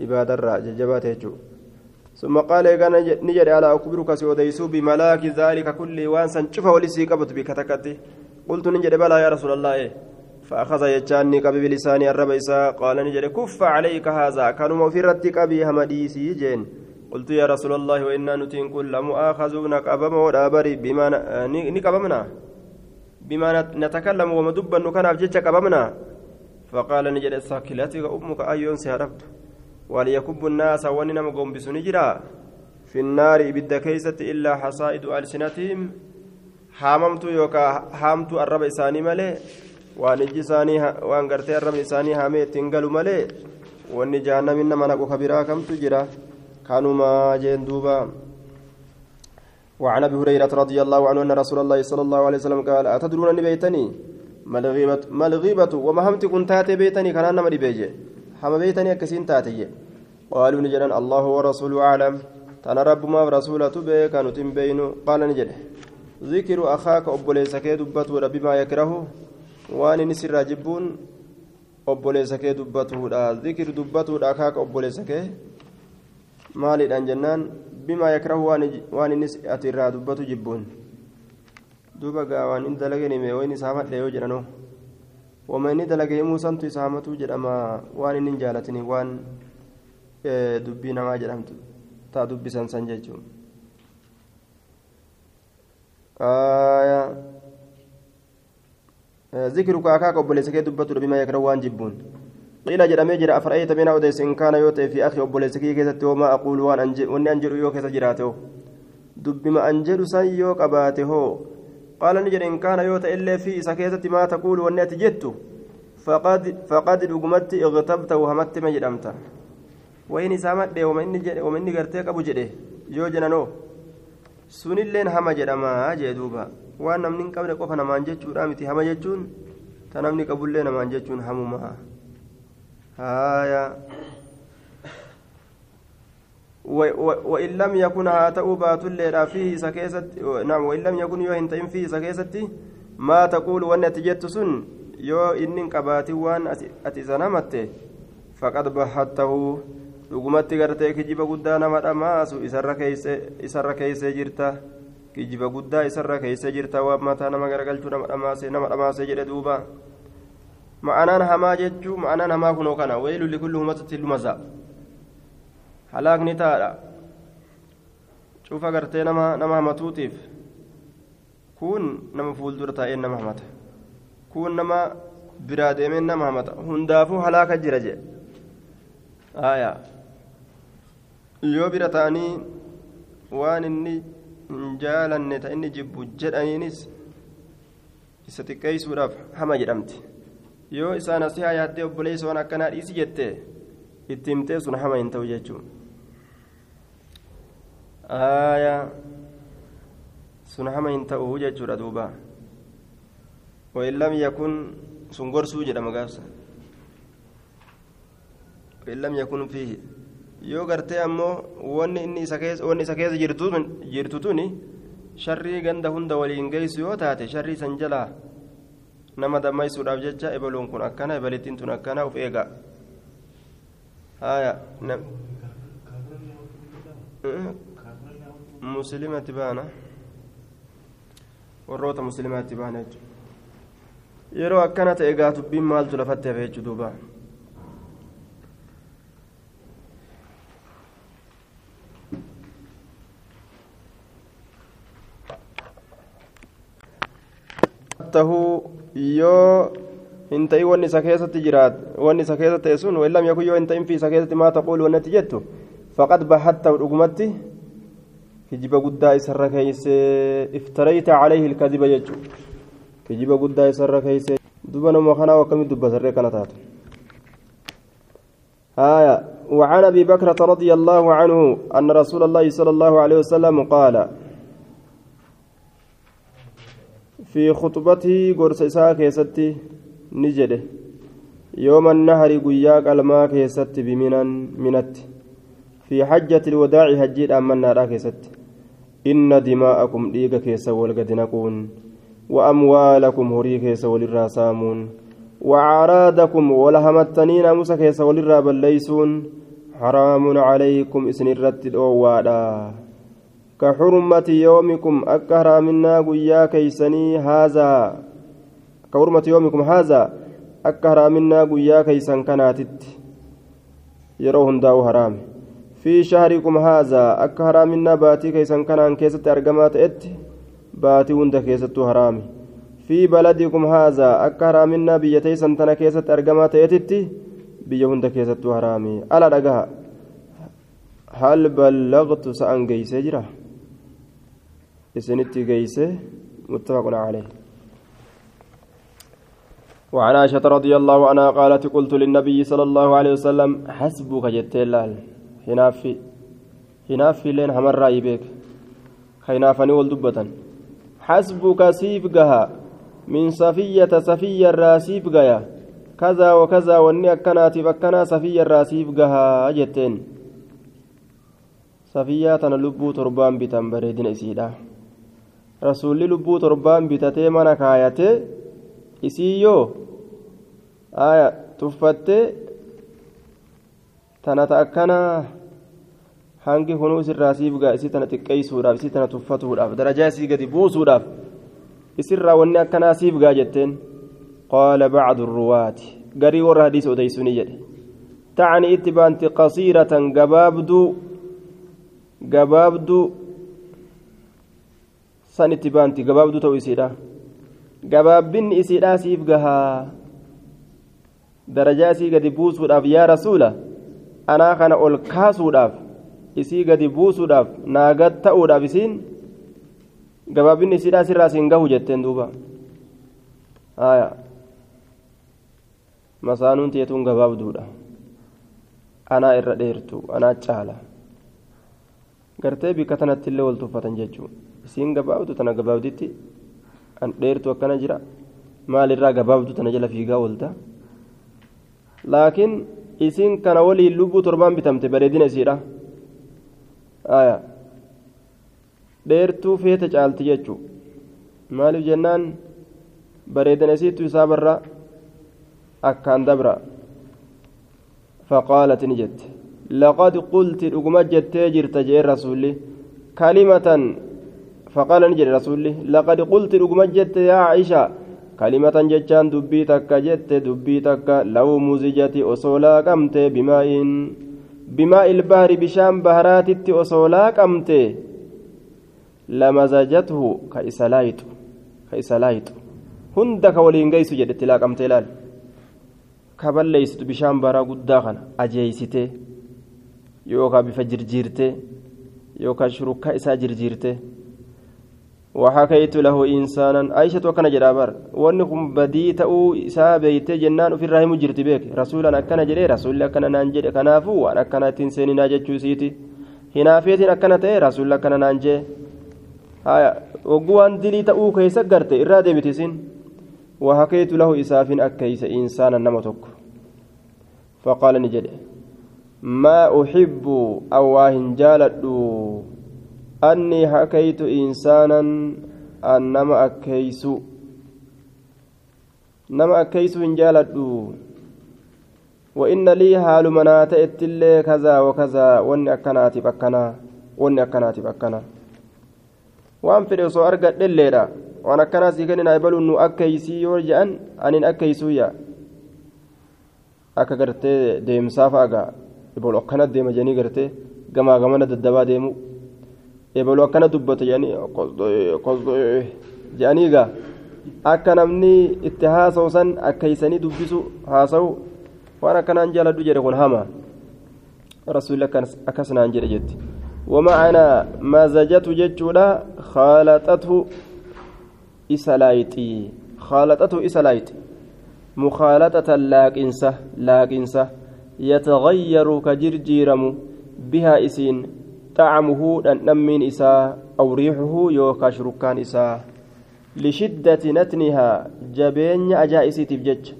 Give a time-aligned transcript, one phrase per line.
[0.04, 1.34] إبادة الرا ججبات يجو
[2.16, 2.94] ثم قال كان
[3.28, 7.94] نجد على أكبرك سوديسو بملاك ذلك كل وانسا شوف ولسي قبط بكتكتي.
[8.50, 9.74] قلت نجد بلى يا رسول الله.
[9.74, 9.92] إيه
[10.48, 14.52] فأخذ يجاني قبي بلساني الرب إساء قال نجري كف عليك هذا.
[14.52, 16.66] كانوا مفرتي قبي همديسي جين.
[17.12, 21.06] قلت يا رسول الله وإنا نتين كل مؤاخذون قبم ودابري بما
[21.76, 22.20] نقبمنا
[23.28, 23.50] بما
[23.84, 25.84] نتكلم ومدبا نكنا بجيتش قبمنا
[26.72, 29.22] فقال نجري ساكلتك أمك أيون سيربت
[29.94, 32.08] وليكب الناس وننا مقوم بسنجرا
[32.92, 35.80] في النار إبدا كيست إلا حصائد ألسنتهم.
[36.80, 37.66] حاممت يوكا
[38.00, 39.30] حامت الرب إساني ملي.
[40.00, 43.28] isaanii waan gartee arrabni isaanii haamee ittiin galu malee
[43.94, 45.06] wanni jahannamin nama naqu
[46.72, 47.96] kanumaa jeen duuba
[49.82, 53.34] وعن أبي هريرة رضي الله عنه أن رسول الله صلى الله عليه وسلم قال أتدرون
[53.34, 53.86] أني بيتني؟
[54.46, 56.52] ما الغيبه ما الغيبه وما همت كنت
[56.82, 57.90] بيتني كان أنا بيجي.
[58.44, 59.74] هم بيتني أكسين تاتي.
[60.30, 62.14] قالوا نجران الله ورسوله أعلم.
[62.62, 65.50] تنا رب ما رسولته به كانوا بينه قال نجد.
[66.22, 68.92] ذكر أخاك ابو ليس كدبت بما يكره
[69.72, 70.98] inni sirraa jibbuun
[71.88, 75.32] obboleessa kee dubbatuudha zikir dubbatuudha akaaka obboleessa kee
[76.56, 77.42] maaliidhaan jennaan
[77.88, 80.66] bimaa yakrahu waan inni ati irraa dubbatu jibbuun
[82.02, 84.44] duuba gaa waan inni dalageen hime waan isaa madhe yoo jedhanoo
[85.48, 89.20] wama inni dalage himuu santu isaa hamatuu jedhama waan inni hin jaalatini waan
[90.66, 91.54] dubbii namaa jedhamtu
[92.14, 93.24] taa dubbisan san jechuun
[99.36, 101.94] ذكرك أكاك أبوليس كي دبتو بما يكره وان جبون
[102.66, 106.34] قيل جرمي جرى أفرأيت من أوديس إن كان يوتي في أخي أبوليس كي كيست وما
[106.34, 108.34] أقول وأن أنجر وان أنجر يو كيس جراته.
[109.18, 111.12] دب ما أنجر سن يو قباته.
[112.02, 115.24] قال نجر إن كان يوتي إلا في سكيتة ما تقول وان أتجدت.
[116.06, 119.06] فقد فقد رقمت اغتبت وهمت ما جرمت
[120.10, 122.46] وإن سامت وما إني قرتك أبو جري
[122.90, 123.44] يو جنانو.
[124.52, 126.50] sunilleen hama jedhama jee duuba
[126.86, 129.22] waan namni hin qabne qofa namaan jechuudha miti hama jechuun
[129.94, 131.70] ta namni qabullee namaan jechuun hamuma
[133.01, 133.77] haya
[136.67, 142.49] وإن لم يكن هاتأو باتولي فيه سكيست نعم وإن لم يكن يو هنتين فيه سكيستي
[142.99, 144.65] ما تقول وأن تجت سن
[144.99, 146.47] يو إن قباتي وان
[146.87, 147.69] أتي سنمت
[148.41, 149.33] فقد بحته
[150.11, 154.55] dhugumatti gartee kijiba guddaa nama dhamaasu isarra keeysee jirta
[155.15, 159.57] kijiba guddaa isarra keeysee jirta waan mataa nama garagalchuu nama dhamaase nama dhamaase jedhe duuba
[160.90, 164.34] Ma'anaan hamaa jechuu ma'anaan hamaa kunoo kana waylu likulli humaxatti lumaza
[165.94, 166.70] halaakni taadha
[168.48, 170.14] cufa gartee nama nama hamatuutiif
[171.60, 171.84] kun
[172.18, 173.44] nama fuuldura taa'een nama hamata
[174.34, 174.78] kun nama
[175.50, 178.02] biraa deemeen nama hamata hundaafuu halaaka jira jedhe
[179.50, 179.76] aayaa
[181.56, 182.32] yoo bira ta'anii
[183.42, 183.96] waan inni
[184.50, 186.78] hin jaalanne ta inni jibbu jedhaniinis
[188.32, 189.98] isa xiqqeessuudhaaf hama jedhamti
[190.72, 193.28] yoo isaan asii haa yaaddee obboleessa waan akkanaa dhiisi jette
[194.10, 195.64] itti himtee sun hama hin ta'u jechuun
[198.20, 198.82] aayaa
[200.56, 202.12] sun hama hin ta'u jechuudha duuba
[203.76, 204.52] وإن لم يكن
[205.16, 206.24] سنغرسو جدام قابسا
[208.88, 209.42] وإن لم يكن
[210.42, 211.46] yoo gartee ammoo
[211.78, 213.18] wanni inni isa keessa
[213.94, 214.46] jirtu tuni
[215.16, 218.08] sharrii ganda hunda waliin geessu yoo taate sharrii san jalaa
[219.18, 222.48] nama dammaysuudhaaf jecha ebaluun kun akkana ebalittiin tun akkana uf eega
[224.22, 224.54] haya
[228.62, 229.64] muslimatti baana
[231.68, 233.10] warroota muslimaatti baana jechuudha
[234.42, 236.92] yeroo akkana ta'e egaa dubbiin maaltu lafatti hafe jechuudha duuba
[248.12, 249.72] tahuu yoo
[250.32, 253.56] hin ta'in wanni isa keessatti jiraat wanni isa keessa ta'e sun wain lam yakun yoo
[253.56, 255.44] hin ta'in fi isa keessatti maa taquulu wannatti jettu
[255.98, 257.32] faqad bahatta dhugumatti
[258.50, 262.14] kijiba guddaa isarra keeysee iftarayta calayhi ilkadiba jechu
[263.08, 266.56] kijiba guddaa isarra keeysee duba nama kanaa akkamit dubbatarree kana taatu
[268.80, 269.16] آية
[269.52, 274.08] وعن أبي بكرة رضي الله عنه أن رسول الله صلى الله عليه وسلم قال
[277.32, 279.56] في خطبته قرص إساء كيستي
[280.12, 280.62] نجده.
[281.58, 284.24] يوم النهر قياك الماء كيست بمنا
[284.64, 284.98] منت
[285.88, 288.22] في حجة الوداع هجيد أمنا كيست
[289.08, 291.70] إن دماءكم ديك كيس والقد نكون
[292.30, 294.90] وأموالكم هري كيس وللراسامون
[295.42, 299.24] وعرادكم ولهمتنين موسى كيس وللرابل ليسون
[299.80, 302.72] حرام عليكم إسن الرد أوادا
[303.62, 307.72] كحرمة يومكم أكهر منا قيا كيسني هذا.
[308.94, 310.02] كحرمة يومكم هذا
[310.66, 312.78] أكهر منا قيا كيسن كناتت.
[314.20, 315.14] يروهن داو حرام.
[315.82, 320.04] في شهركم هذا أكهر منا باتي كيسن كنان كيست أرقمات إت
[320.74, 322.22] باتي وند كيست حرامي
[322.88, 327.08] في بلدكم هذا أكهر منا بيتي سنتنا كيست أرقمات إتتي
[327.68, 329.04] بيا وند كيست حرامي.
[329.14, 329.70] ألا دقها.
[331.22, 333.02] هل بلغت سأن جيسي
[334.98, 336.00] إسنتي جيسي
[336.50, 337.28] متفق عليه
[339.94, 344.92] وعن عائشة رضي الله عنها قالت قلت للنبي صلى الله عليه وسلم حسبك جتلال
[345.48, 345.96] هنافي
[346.90, 348.24] هنافي لين همر رأي بك
[349.26, 350.18] خينافني والدبة
[351.00, 352.42] حسبك سيفقها
[353.08, 355.40] من صفية صفية الراسيف قيا
[356.00, 359.94] كذا وكذا واني أكناتي فكنا صفية الراسيف قها جتين.
[361.86, 364.48] صفية تنلبو تربان بتن بريدين إسيدا.
[365.68, 368.14] Rasuulli lubbuu torbaan bitatee mana kaayatee
[369.08, 369.64] isii yoo
[371.10, 371.28] aya
[371.60, 372.24] tuffattee
[374.24, 374.98] tana ta akkana
[376.46, 381.04] hangi kunuu isirraa siif gaa isii tana xiqqeeysuudhaaf isii tana tuffatuudhaaf darajaa isii gadi buusuudhaaf
[382.02, 383.72] isirraa wanni akkanaa siif gaa jetteen
[384.54, 385.88] qaala bacdu ruwaati
[386.22, 387.56] garii warra hadiisa odeysuni jedhe
[388.36, 390.86] tacni itti baanti qasiiratan gabaabduu
[392.34, 393.04] gabaabduu
[395.42, 396.88] san itti baanti gabaabduu ta'u isiidha.
[397.94, 399.90] Gabaabbinni isiidhaa siif gahaa.
[401.56, 403.50] Darajaa isii gadi buusuudhaaf yaa rasuula
[404.34, 405.74] anaa kana ol kaasuudhaaf
[406.44, 408.94] isii gadi buusuudhaaf naagad ta'uudhaaf isiin
[410.36, 412.30] gabaabbinni isiidhaa sirraa siin gahu jetteen duuba.
[413.82, 414.08] Haya
[416.22, 417.66] masaanuun teetuun gabaabduudha.
[419.10, 420.76] Anaa irra dheertu anaa caala.
[422.42, 426.08] Gartee bikka tanatti illee wal tuffatan jechuudha isiin gabaabdu tana gabaabditti
[427.02, 427.98] an dheertu akkana jira.
[428.68, 430.54] Maalirraa gabaabdu tana jala fiigaa oolta?
[432.12, 432.54] Laakiin
[433.08, 435.56] isiin kana waliin lubbuu torbaan bitamte bareedina isiidha.
[437.20, 437.38] Aya.
[439.10, 440.60] Dheertuu feete caalti jechuu.
[441.50, 442.22] Maaliif jennaan?
[443.34, 444.54] Bareedina isiittu isaa barra
[445.82, 446.54] akkaan dabra.
[448.88, 449.26] Ni jette.
[449.82, 452.52] Laqad qulti dhuguma jettee jirta jee rasuulli.
[453.16, 453.82] Kalimatan
[454.74, 457.82] فقال نجد رسولي لقد قلت رقم جت يا عائشة.
[458.40, 463.68] كلمة جتان دبي تكا جت دبي تكا لو مزجت أصولا قمت بماء.
[464.78, 467.70] بماء البحر بشام بهرات أصولا قمت.
[469.30, 470.22] لمزجته
[470.54, 471.20] كإسلايت
[471.92, 472.48] كإسلايت.
[473.18, 475.06] هندك ولين جيس جدت لا قمت لال
[476.40, 479.08] كبليست بشام بهرا قداخنا أجيسته
[480.32, 481.50] يوكا بفجرجيرته
[482.40, 483.96] يوكا شركا إسا جرجيرته
[485.43, 487.89] وحكيت له إنسانا عائشة وكان جرابر
[488.23, 493.25] وأنكم بدي تأو إسا بيت جنان في الرحم جرت بك رسولا أكن جري رسول أكن
[493.33, 495.89] نانجي كنافو وأنا أكن تنسيني ناجت سيتي
[496.57, 498.57] هنا فيتين أكن تأي رسول أكن نانجي
[499.67, 499.91] هايا
[500.25, 502.73] وقوان دلي تأو كيسا قرت إرادة بتسين
[503.61, 506.23] وحكيت له إساف أكيس إنسانا نمتك
[507.63, 508.27] فقال نجد
[509.23, 510.27] ما أحب
[510.73, 510.87] أو
[513.22, 515.10] annii hakaytu insaanan
[515.82, 517.14] an nama akkeeysu
[519.30, 520.96] nama akkeeysu hin jaaladhu.
[522.36, 526.70] Wa'inna lii haaluma naa ta'ettillee kazaa wa kazaa wanni akkanaatiif akkanaa
[527.18, 528.24] wanni akkanaatiif akkanaa
[529.64, 531.04] waan fedhe osoo argadhelleedha.
[531.44, 535.12] Waan akkanaa sii kennin aybaluun nu akkeeysii yoo je'an anin akkeeysuu yaa?
[536.96, 538.64] Akka gartee deemsaaf aga
[539.18, 540.52] ibol akkana deema janii gartee
[540.92, 541.86] gamaa gamana daddabaa
[543.16, 544.36] ebalu akkana dubbata jedhanii
[546.40, 546.90] jedhanii gaa
[547.74, 548.34] akka namni
[548.70, 551.28] itti haasa'u san akkeeysanii dubbisu haasa'u
[552.02, 553.46] waan akkanaan jaaladhu jedhe kun hama
[554.78, 556.36] rasuulli akkas naan jedhe jetti
[556.88, 557.48] ومعنى
[557.82, 560.46] مزجته جتشولا خالطته
[561.72, 564.14] إسلايتي خالطته إسلايتي
[564.98, 567.50] مخالطة لاقنسة لاقنسة
[568.00, 569.82] يتغير كجرجيرم
[570.52, 571.18] بها إسين
[571.76, 575.82] طعمه نمين إساء أو ريحه يوكا شركان إساء
[576.58, 579.92] لشدة نتنها جبين أجائسي تبجج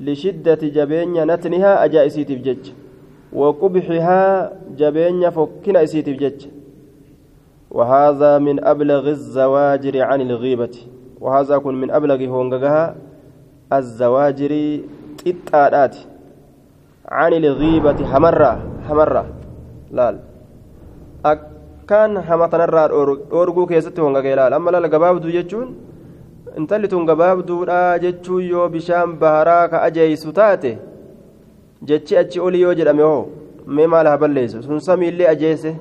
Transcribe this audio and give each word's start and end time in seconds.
لشدة 0.00 0.60
جبين 0.62 1.24
نتنها 1.30 1.84
أجائسي 1.84 2.24
تبجج 2.24 2.70
وقبحها 3.32 4.52
جبين 4.76 5.30
فكنا 5.30 5.82
إسيت 5.82 6.08
بجج 6.08 6.46
وهذا 7.70 8.38
من 8.38 8.64
أبلغ 8.64 9.08
الزواجر 9.08 10.02
عن 10.02 10.20
الغيبة. 10.20 10.76
وهذا 11.20 11.58
كن 11.58 11.74
من 11.74 11.90
أبلغ 11.90 12.24
هونغها 12.24 12.96
الزواجر 13.72 14.80
تتآلات 15.18 15.96
عن 17.08 17.32
الغيبة 17.34 17.98
حمرة 18.06 18.52
حمرة. 18.88 19.26
لال. 19.90 20.33
حمتنا 21.24 22.86
أورغو 23.32 23.66
كيست 23.66 24.00
هونغا 24.00 24.34
لال 24.38 24.52
أما 24.52 24.70
لا 24.70 24.88
gabaabduu 24.88 25.32
jechuun 25.36 25.68
intalli 26.58 26.88
tun 26.88 27.06
gabaabduudha 27.06 27.98
jechuun 27.98 28.42
yoo 28.52 28.68
bishaan 28.68 29.16
baharaa 29.18 29.68
ka 29.68 29.82
ajeysu 29.82 30.32
taate 30.32 30.78
jechi 31.88 32.18
achi 32.22 32.40
olii 32.40 32.60
yoo 32.60 32.74
jedhame 32.74 33.02
hoo 33.02 33.28
mee 33.66 33.86
maal 33.86 34.06
haa 34.06 34.18
balleessu 34.18 34.62
sun 34.62 34.80
samiillee 34.80 35.28
ajeesse 35.34 35.76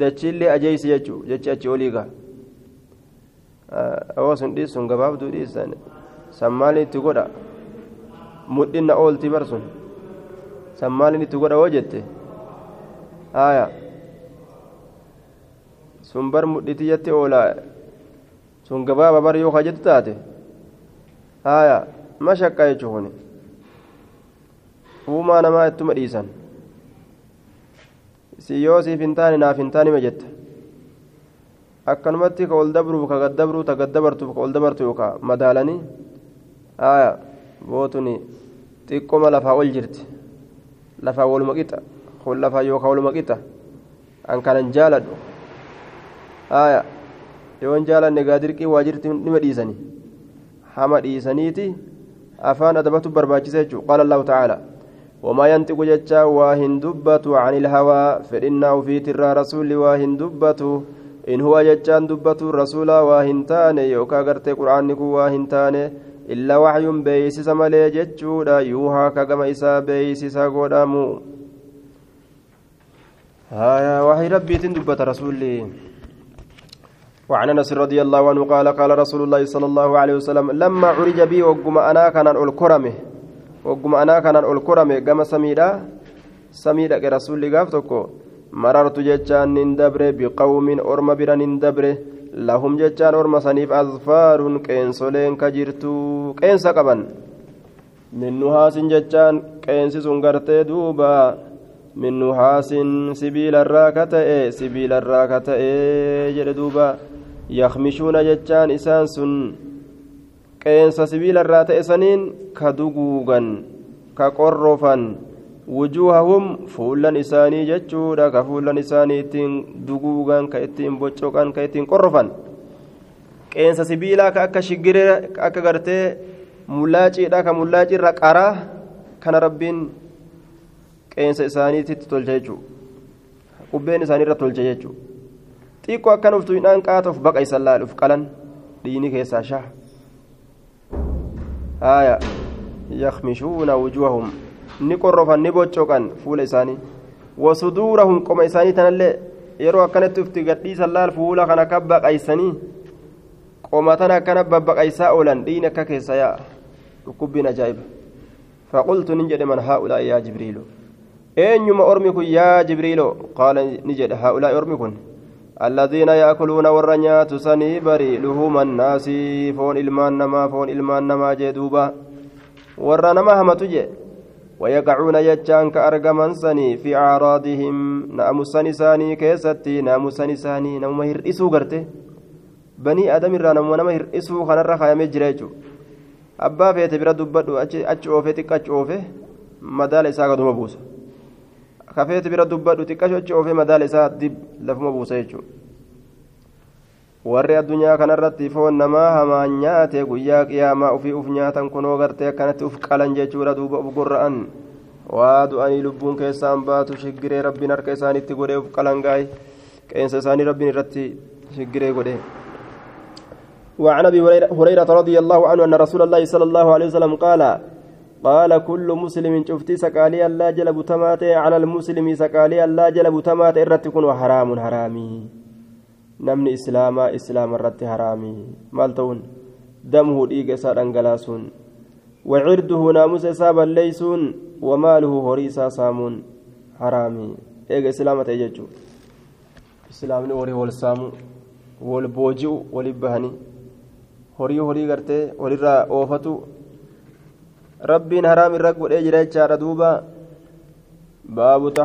dachiillee 0.00 0.50
ajeeyse 0.56 0.88
jechuu 0.88 1.20
jechi 1.30 1.50
achi 1.54 1.68
olii 1.74 1.90
gaa 1.96 2.06
awoo 4.16 4.36
sun 4.36 4.54
dhiis 4.56 4.72
sun 4.72 4.88
gabaabduu 4.88 5.30
dhiisan 5.34 5.74
san 6.38 6.52
maalin 6.60 6.82
itti 6.86 6.98
godha 7.06 7.26
mudhinna 8.56 8.94
ooltii 9.04 9.32
bar 9.34 9.44
sun 9.52 9.62
san 10.80 10.92
maalin 11.00 11.22
itti 11.26 11.36
godha 11.42 11.56
hoo 11.60 11.68
jette 11.76 11.98
haya 13.32 13.66
sun 16.14 16.30
bar 16.30 16.46
mudhitii 16.46 16.86
jette 16.92 17.10
oolaa 17.12 17.48
sun 18.68 18.84
gabaaba 18.88 19.20
bar 19.26 19.34
yoo 19.36 19.50
kajettu 19.56 19.82
taate 19.86 20.14
haya 21.44 21.76
mashakka 22.28 22.68
jechuu 22.70 22.90
kuni 22.94 23.10
uumaa 25.08 25.40
namaa 25.46 25.66
ittuma 25.72 25.94
dhiisan 25.98 26.26
si 28.46 28.62
yoo 28.64 28.78
siif 28.86 29.00
hin 29.06 29.14
taane 29.18 29.36
naaf 29.42 29.58
hin 29.62 29.70
taanima 29.74 30.00
jetta 30.06 30.26
akkanumatti 31.94 32.46
ka 32.48 32.54
ol 32.62 32.72
dabruuf 32.78 33.08
ka 33.10 33.18
gaddabruu 33.24 33.64
ta 33.64 33.74
gaddabartuuf 33.82 34.30
ka 34.34 34.40
ol 34.46 34.52
dabartu 34.56 34.82
yookaa 34.88 35.12
madaalanii 35.32 35.80
aya 36.92 37.10
bootuni 37.72 38.14
xiqqoma 38.88 39.30
lafaa 39.34 39.54
ol 39.60 39.68
jirti 39.76 40.00
lafaa 41.08 41.26
waluma 41.34 41.54
qixa 41.58 41.78
kun 42.24 42.40
lafaa 42.46 42.62
yookaa 42.70 42.88
waluma 42.94 43.12
qixa 43.18 43.36
an 44.32 44.38
kanan 44.46 44.72
jaaladhu 44.76 45.14
aya 46.63 46.81
yoon 47.61 47.85
jaalanne 47.91 48.23
gaa 48.31 48.39
dirqii 48.45 48.71
waa 48.73 48.83
jirti 48.87 49.09
nima 49.09 49.39
dhiisanii 49.45 49.77
hama 50.75 51.01
dhiisaniiti 51.05 51.69
afaan 52.51 52.81
adabatu 52.81 53.09
barbaachisa 53.19 53.63
jechuu 53.63 53.85
qaala 53.87 54.03
allahu 54.07 54.27
tacaala 54.31 54.59
وما 55.23 55.45
ينطق 55.53 55.79
جتا 55.91 56.23
واهن 56.23 56.79
دبت 56.79 57.27
عن 57.27 57.53
الهوى 57.61 58.23
فإنه 58.29 58.73
في 58.81 58.99
ترى 58.99 59.33
رسول 59.33 59.69
واهن 59.75 60.17
دبت 60.17 60.61
إن 61.29 61.41
هو 61.41 61.61
جتان 61.61 62.07
دبت 62.07 62.41
الرسول 62.41 62.89
واهن 62.91 63.45
تاني 63.45 63.91
يوكا 63.91 64.19
غرتي 64.21 64.51
قرآن 64.59 64.87
نكو 64.87 65.03
واهن 65.03 65.43
تاني 65.51 65.83
إلا 66.33 66.55
وحي 66.63 66.85
بيسس 67.05 67.47
ملي 67.59 67.89
جتشودا 67.95 68.59
يوها 68.71 69.09
كما 69.09 69.51
إسا 69.51 69.79
بيسس 69.87 70.37
قدامو 70.37 71.05
هايا 73.51 73.95
وحي 74.07 74.27
ربي 74.27 74.55
تندبت 74.61 75.01
رسولي 75.01 75.55
وعن 77.28 77.50
انس 77.50 77.72
رضي 77.72 78.02
الله 78.02 78.22
عنه 78.30 78.42
قال 78.44 78.68
قال 78.68 78.90
رسول 78.98 79.20
الله 79.24 79.44
صلى 79.44 79.66
الله 79.66 79.98
عليه 79.98 80.14
وسلم 80.14 80.46
لما 80.52 80.88
عرج 80.88 81.18
بي 81.32 81.42
وقم 81.42 81.78
أنا 81.78 82.08
كان 82.08 82.26
الكرمه 82.28 82.92
wagguma 83.64 84.00
anaa 84.04 84.20
kanaan 84.20 84.44
ol 84.44 84.60
korame 84.60 85.00
gama 85.00 85.24
samiidha 85.24 85.68
samii 86.62 86.88
dhaqe 86.92 87.08
rasuulli 87.16 87.48
gaaf 87.54 87.70
tokko 87.74 88.00
marartu 88.64 89.00
jechaan 89.06 89.54
nin 89.56 89.70
dabre 89.78 90.08
biqawmin 90.18 90.80
orma 90.92 91.16
bira 91.20 91.34
nin 91.36 91.56
dabre 91.62 91.92
lahum 92.48 92.76
jechaan 92.82 93.14
orma 93.20 93.40
saniif 93.46 93.72
azfaaruun 93.80 94.60
qeensoleen 94.66 95.38
ka 95.40 95.48
jirtu 95.56 95.94
qeensa 96.40 96.76
qaban 96.76 97.00
min 98.20 98.32
nuhaasin 98.42 98.92
jechaan 98.92 99.40
qeensi 99.64 100.04
sun 100.04 100.20
gartee 100.20 100.62
duuba 100.68 101.12
min 101.96 102.14
yakmishuuna 107.48 108.24
jechaan 108.24 108.70
isaan 108.70 109.08
sun 109.08 109.32
qeensa 110.64 111.06
sibiilarraa 111.06 111.64
ta'e 111.68 111.82
saniin 111.82 112.22
ka 112.56 112.72
duguugan 112.72 113.64
ka 114.14 114.30
qorrofan 114.38 115.02
wujuuhahum 115.68 116.66
fuullan 116.72 117.16
isaanii 117.20 117.66
jechuudha 117.68 118.30
ka 118.32 118.44
fuullan 118.48 118.78
isaanii 118.80 119.20
ittiin 119.24 119.52
duguugan 119.88 120.48
ka 120.48 120.58
ittiin 120.66 120.96
boccoqan 120.98 121.52
ka 121.52 121.62
ittiin 121.68 121.86
qorrofan 121.86 122.32
qeensa 123.52 123.84
sibiilaa 123.84 124.30
ka 124.32 124.48
akka 124.48 124.62
shigiree 124.62 125.08
akka 125.48 125.60
gartee 125.60 126.16
mullaaciidha 126.68 127.44
ka 127.44 127.52
mullaaciirra 127.60 128.12
qaraa 128.20 128.52
kana 129.20 129.40
rabbiin 129.46 129.88
qeensa 131.14 131.44
isaaniitti 131.50 132.08
tolche 132.08 132.40
jechuudha 132.40 133.68
qubbeen 133.72 134.02
isaaniirra 134.08 134.34
tolche 134.44 134.64
jechuudha 134.70 135.13
xiqqoo 135.86 136.12
akkan 136.16 136.34
uftu 136.34 136.52
hidhaan 136.58 136.82
qaata 136.82 137.10
uf 137.10 137.18
baqaysan 137.20 137.64
laaluuf 137.64 137.94
qalan 137.94 138.28
dhiini 138.84 139.10
keessaa 139.10 139.42
shaha. 139.42 139.84
آية 141.84 142.18
يخمشون 142.90 143.70
وجوههم 143.70 144.30
نقرفا 144.80 145.36
نبوتشوكا 145.36 146.10
فول 146.24 146.40
إساني 146.40 146.78
وصدورهم 147.38 148.24
قم 148.24 148.40
إساني 148.40 148.72
تنالي 148.72 149.18
yeroo 149.58 149.82
akkanatti 149.86 150.20
ufti 150.20 150.42
gadhiisan 150.42 150.90
laal 150.92 151.12
fuula 151.14 151.46
kan 151.46 151.82
baqaysanii 151.88 152.54
qomatana 153.70 154.14
akkana 154.14 154.42
babbaqaysaa 154.44 155.12
oolan 155.14 155.44
dhiini 155.46 155.66
akka 155.66 155.84
keessa 155.84 156.16
yaa'a 156.16 156.42
dhukkubbiin 157.04 157.46
ajaa'iba 157.46 157.82
faqultu 158.72 159.14
nin 159.14 159.28
jedhe 159.28 159.44
man 159.44 159.62
haa'ulaa'i 159.68 160.08
yaa 160.08 160.20
jibriilu 160.20 160.62
eenyuma 161.36 161.84
ormi 161.84 162.12
kun 162.12 162.26
yaa 162.26 162.64
jibriilo 162.64 163.06
qaala 163.38 163.62
ni 163.84 163.94
jedhe 164.00 164.18
haa'ulaa'i 164.24 164.58
ormi 164.60 164.76
kun 164.76 164.96
الذين 165.62 166.08
يأكلون 166.08 166.66
والرنيات 166.66 167.34
سني 167.34 167.80
بري 167.80 168.16
لهوم 168.16 168.58
الناس. 168.58 169.06
فون 169.56 169.76
إلمان 169.76 170.18
نما 170.18 170.48
فون 170.48 170.68
إلمان 170.68 171.02
نما 171.06 171.34
جدوبا 171.34 171.94
ورنما 172.78 173.40
همتجي 173.40 173.86
ويقعون 174.60 175.14
يجان 175.14 175.70
كأرقمن 175.70 176.34
سني 176.34 176.76
في 176.76 176.96
أعراضهم. 176.96 177.76
ناموسني 178.16 178.72
ساني 178.72 179.16
كيستي 179.16 179.80
ناموسني 179.80 180.36
ساني 180.36 180.78
نمو 180.78 181.02
هرئسو 181.02 181.48
قرتي 181.48 181.86
بني 182.78 183.16
آدم 183.16 183.34
الرا 183.34 183.52
نمو 183.52 183.74
نما 183.76 183.96
هرئسو 183.96 184.44
خنر 184.44 184.76
خيام 184.76 185.02
جريجو. 185.02 185.48
abbaa 186.38 186.74
feete 186.74 186.98
bira 186.98 187.14
dubbadhu 187.14 187.58
achi 187.62 188.08
oofee 188.10 188.34
xiqqa 188.34 188.54
achi 188.58 188.70
oofee 188.70 189.04
madaala 189.78 190.08
isaa 190.08 190.28
gaduma 190.28 190.52
buusa 191.94 192.02
ka 192.02 192.06
feete 192.06 192.30
bira 192.30 192.44
dubbadhu 192.44 192.84
xiqqasho 192.86 193.16
achi 193.16 193.32
oofee 193.32 193.52
madaala 193.52 193.84
isaa 193.84 194.08
dib 194.08 194.32
lafuma 194.66 194.92
buusa 194.92 195.14
jechuudha 195.14 195.48
warri 197.24 197.56
addunyaa 197.56 197.98
kanarratti 197.98 198.50
foon 198.50 198.74
namaa 198.74 199.10
hamaan 199.10 199.60
nyaate 199.60 200.04
guyyaa 200.04 200.44
qiyaamaa 200.44 200.92
ufii 200.92 201.12
uf 201.12 201.26
nyaatan 201.26 201.70
kunoo 201.70 201.98
gartee 201.98 202.28
akkanatti 202.28 202.64
uf 202.64 202.78
qalan 202.78 203.14
jechuudha 203.14 203.54
duuba 203.54 203.78
uf 203.78 203.94
gorra'an 203.94 204.46
waa 205.08 205.46
du'anii 205.46 205.82
lubbuun 205.82 206.16
keessaan 206.16 206.64
baatu 206.64 206.96
shiggiree 206.96 207.42
rabbiin 207.42 207.70
harka 207.70 207.92
isaanitti 207.92 208.34
godhee 208.34 208.56
uf 208.56 208.72
qalan 208.72 209.02
gaa'e 209.02 209.28
qeensa 209.88 210.18
isaanii 210.18 210.44
rabbiin 210.44 210.68
irratti 210.68 211.18
shiggiree 211.56 211.92
godhee 211.92 212.18
وعن 213.78 214.06
ابي 214.06 214.20
هريره 214.54 214.86
رضي 214.86 215.18
الله 215.18 215.48
عنه 215.48 215.64
ان 215.64 215.74
رسول 215.74 216.02
الله 216.02 216.24
صلى 216.24 216.44
الله 216.44 216.74
عليه 216.74 216.86
وسلم 216.86 217.16
قال 217.18 217.73
قال 218.24 218.52
كل 218.64 218.88
مسلم 219.04 219.34
شفتي 219.48 219.76
سقالي 219.76 220.26
الله 220.26 220.50
جلب 220.50 220.78
تماتي 220.90 221.34
على 221.34 221.56
المسلم 221.56 222.06
سقالي 222.14 222.64
الله 222.64 222.88
جلب 222.96 223.20
تماتي 223.20 223.62
ارتكن 223.62 224.04
وحرام 224.04 224.48
حرامي. 224.60 225.10
نمني 226.20 226.50
إسلاما 226.54 227.14
إسلام 227.14 227.50
الرت 227.54 227.84
حرامي. 227.84 228.36
مالتون 228.72 229.18
دمه 229.92 230.26
ديق 230.26 230.54
سار 230.54 230.80
انغلاسون 230.82 231.42
وعرده 232.30 232.82
ناموس 232.96 233.26
حساب 233.26 233.58
ليسون 233.76 234.22
وماله 234.62 235.12
هريسا 235.26 235.68
سامون. 235.68 236.14
حرامي. 236.80 237.28
ايغ 237.70 237.88
اسلامته 237.88 238.32
يجو 238.32 238.64
اسلامني 239.90 240.32
وري 240.32 240.52
والسامو 240.52 241.08
والبوجو 241.82 242.54
ولبهني 242.72 243.32
horii 244.38 244.58
horii 244.58 244.86
gartee 244.90 245.32
walirraa 245.38 245.86
oofatu 245.96 246.32
haraam 248.26 248.54
irra 248.54 248.72
godhee 248.72 249.02
jira 249.06 249.24
jechaadha 249.24 249.56
duuba 249.56 249.90
baabu 251.36 251.70